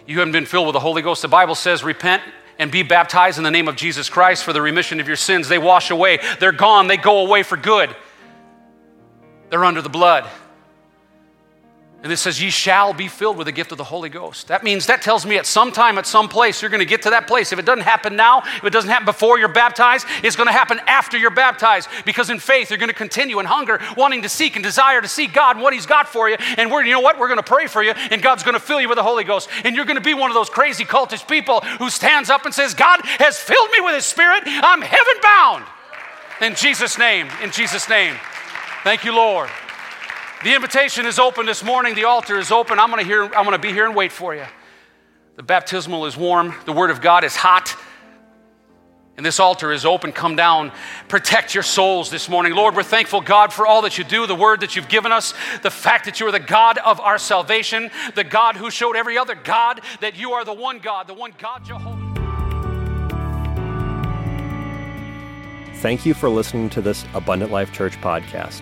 You 0.06 0.20
haven't 0.20 0.34
been 0.34 0.46
filled 0.46 0.68
with 0.68 0.74
the 0.74 0.80
Holy 0.80 1.02
Ghost. 1.02 1.24
The 1.24 1.28
Bible 1.28 1.56
says, 1.56 1.84
repent 1.84 2.22
and 2.60 2.72
be 2.72 2.84
baptized 2.84 3.40
in 3.40 3.44
the 3.44 3.50
name 3.50 3.68
of 3.68 3.76
Jesus 3.76 4.08
Christ 4.08 4.44
for 4.44 4.54
the 4.54 4.62
remission 4.62 5.00
of 5.00 5.08
your 5.08 5.18
sins. 5.18 5.48
They 5.48 5.58
wash 5.58 5.90
away, 5.90 6.20
they're 6.40 6.52
gone, 6.52 6.86
they 6.86 6.98
go 6.98 7.26
away 7.26 7.42
for 7.42 7.58
good. 7.58 7.96
They're 9.50 9.66
under 9.66 9.82
the 9.82 9.90
blood. 9.90 10.30
And 12.06 12.14
it 12.14 12.18
says, 12.18 12.40
Ye 12.40 12.52
shall 12.52 12.94
be 12.94 13.08
filled 13.08 13.36
with 13.36 13.46
the 13.46 13.52
gift 13.52 13.72
of 13.72 13.80
the 13.80 13.84
Holy 13.84 14.10
Ghost. 14.10 14.50
That 14.50 14.64
means, 14.64 14.86
that 14.86 15.02
tells 15.02 15.26
me 15.26 15.40
at 15.40 15.48
some 15.48 15.72
time, 15.72 15.98
at 15.98 16.06
some 16.06 16.30
place, 16.30 16.62
you're 16.62 16.70
going 16.70 16.78
to 16.78 16.86
get 16.86 17.02
to 17.02 17.10
that 17.10 17.26
place. 17.26 17.52
If 17.52 17.58
it 17.58 17.66
doesn't 17.66 17.84
happen 17.84 18.16
now, 18.16 18.44
if 18.46 18.64
it 18.64 18.70
doesn't 18.70 18.92
happen 18.92 19.08
before 19.08 19.40
you're 19.40 19.48
baptized, 19.48 20.06
it's 20.22 20.36
going 20.36 20.46
to 20.46 20.54
happen 20.54 20.80
after 20.86 21.18
you're 21.18 21.32
baptized. 21.32 21.90
Because 22.06 22.30
in 22.30 22.38
faith, 22.38 22.70
you're 22.70 22.78
going 22.78 22.92
to 22.92 22.96
continue 22.96 23.40
in 23.40 23.48
hunger, 23.48 23.82
wanting 23.98 24.22
to 24.22 24.30
seek 24.30 24.56
and 24.56 24.64
desire 24.64 25.02
to 25.02 25.08
see 25.08 25.26
God 25.26 25.56
and 25.56 25.64
what 25.64 25.74
He's 25.74 25.88
got 25.88 26.08
for 26.08 26.30
you. 26.30 26.36
And 26.58 26.72
we're, 26.72 26.84
you 26.84 26.92
know 26.92 27.00
what? 27.00 27.18
We're 27.18 27.28
going 27.28 27.40
to 27.40 27.44
pray 27.44 27.66
for 27.66 27.82
you, 27.82 27.94
and 28.12 28.22
God's 28.22 28.44
going 28.44 28.54
to 28.54 28.60
fill 28.60 28.80
you 28.80 28.88
with 28.88 28.98
the 28.98 29.04
Holy 29.04 29.24
Ghost. 29.24 29.50
And 29.64 29.76
you're 29.76 29.86
going 29.86 29.98
to 29.98 30.04
be 30.04 30.14
one 30.14 30.30
of 30.30 30.36
those 30.36 30.52
crazy 30.52 30.86
cultish 30.86 31.28
people 31.28 31.62
who 31.62 31.90
stands 31.90 32.30
up 32.30 32.46
and 32.46 32.54
says, 32.54 32.76
God 32.76 33.00
has 33.04 33.40
filled 33.40 33.72
me 33.72 33.82
with 33.82 33.96
His 33.96 34.06
Spirit. 34.06 34.44
I'm 34.46 34.84
heaven 34.84 35.16
bound. 35.24 35.66
In 36.40 36.54
Jesus' 36.54 37.00
name, 37.00 37.30
in 37.42 37.50
Jesus' 37.50 37.90
name. 37.90 38.14
Thank 38.84 39.06
you, 39.06 39.16
Lord. 39.16 39.50
The 40.46 40.54
invitation 40.54 41.08
is 41.08 41.18
open 41.18 41.48
this 41.48 41.64
morning. 41.64 41.96
The 41.96 42.04
altar 42.04 42.38
is 42.38 42.52
open. 42.52 42.78
I'm 42.78 42.92
going 42.92 43.02
to 43.02 43.08
hear 43.08 43.24
I'm 43.24 43.46
going 43.46 43.54
to 43.54 43.58
be 43.58 43.74
here 43.74 43.88
and 43.88 43.96
wait 43.96 44.12
for 44.12 44.36
you. 44.36 44.46
The 45.38 45.42
baptismal 45.42 46.06
is 46.06 46.16
warm. 46.16 46.54
The 46.66 46.72
word 46.72 46.92
of 46.92 47.02
God 47.02 47.24
is 47.24 47.36
hot. 47.36 47.76
And 49.18 49.26
this 49.26 49.40
altar 49.40 49.72
is 49.72 49.88
open. 49.88 50.12
Come 50.12 50.36
down. 50.36 50.72
Protect 51.08 51.56
your 51.56 51.64
souls 51.64 52.12
this 52.12 52.30
morning. 52.30 52.54
Lord, 52.54 52.76
we're 52.76 52.84
thankful, 52.84 53.22
God, 53.22 53.52
for 53.52 53.66
all 53.66 53.82
that 53.82 53.98
you 53.98 54.04
do, 54.04 54.28
the 54.28 54.36
word 54.36 54.62
that 54.62 54.76
you've 54.76 54.88
given 54.88 55.12
us, 55.12 55.34
the 55.64 55.72
fact 55.72 56.06
that 56.06 56.20
you 56.20 56.28
are 56.28 56.32
the 56.32 56.40
God 56.40 56.78
of 56.78 57.00
our 57.00 57.18
salvation, 57.18 57.90
the 58.14 58.24
God 58.24 58.56
who 58.56 58.70
showed 58.70 58.96
every 58.96 59.18
other 59.18 59.34
God 59.34 59.82
that 60.00 60.16
you 60.16 60.34
are 60.34 60.46
the 60.46 60.54
one 60.54 60.78
God, 60.78 61.08
the 61.08 61.16
one 61.16 61.34
God 61.40 61.66
Jehovah. 61.66 61.98
Thank 65.78 66.06
you 66.06 66.14
for 66.14 66.30
listening 66.30 66.70
to 66.70 66.82
this 66.82 67.04
Abundant 67.16 67.52
Life 67.52 67.74
Church 67.74 68.00
podcast. 68.00 68.62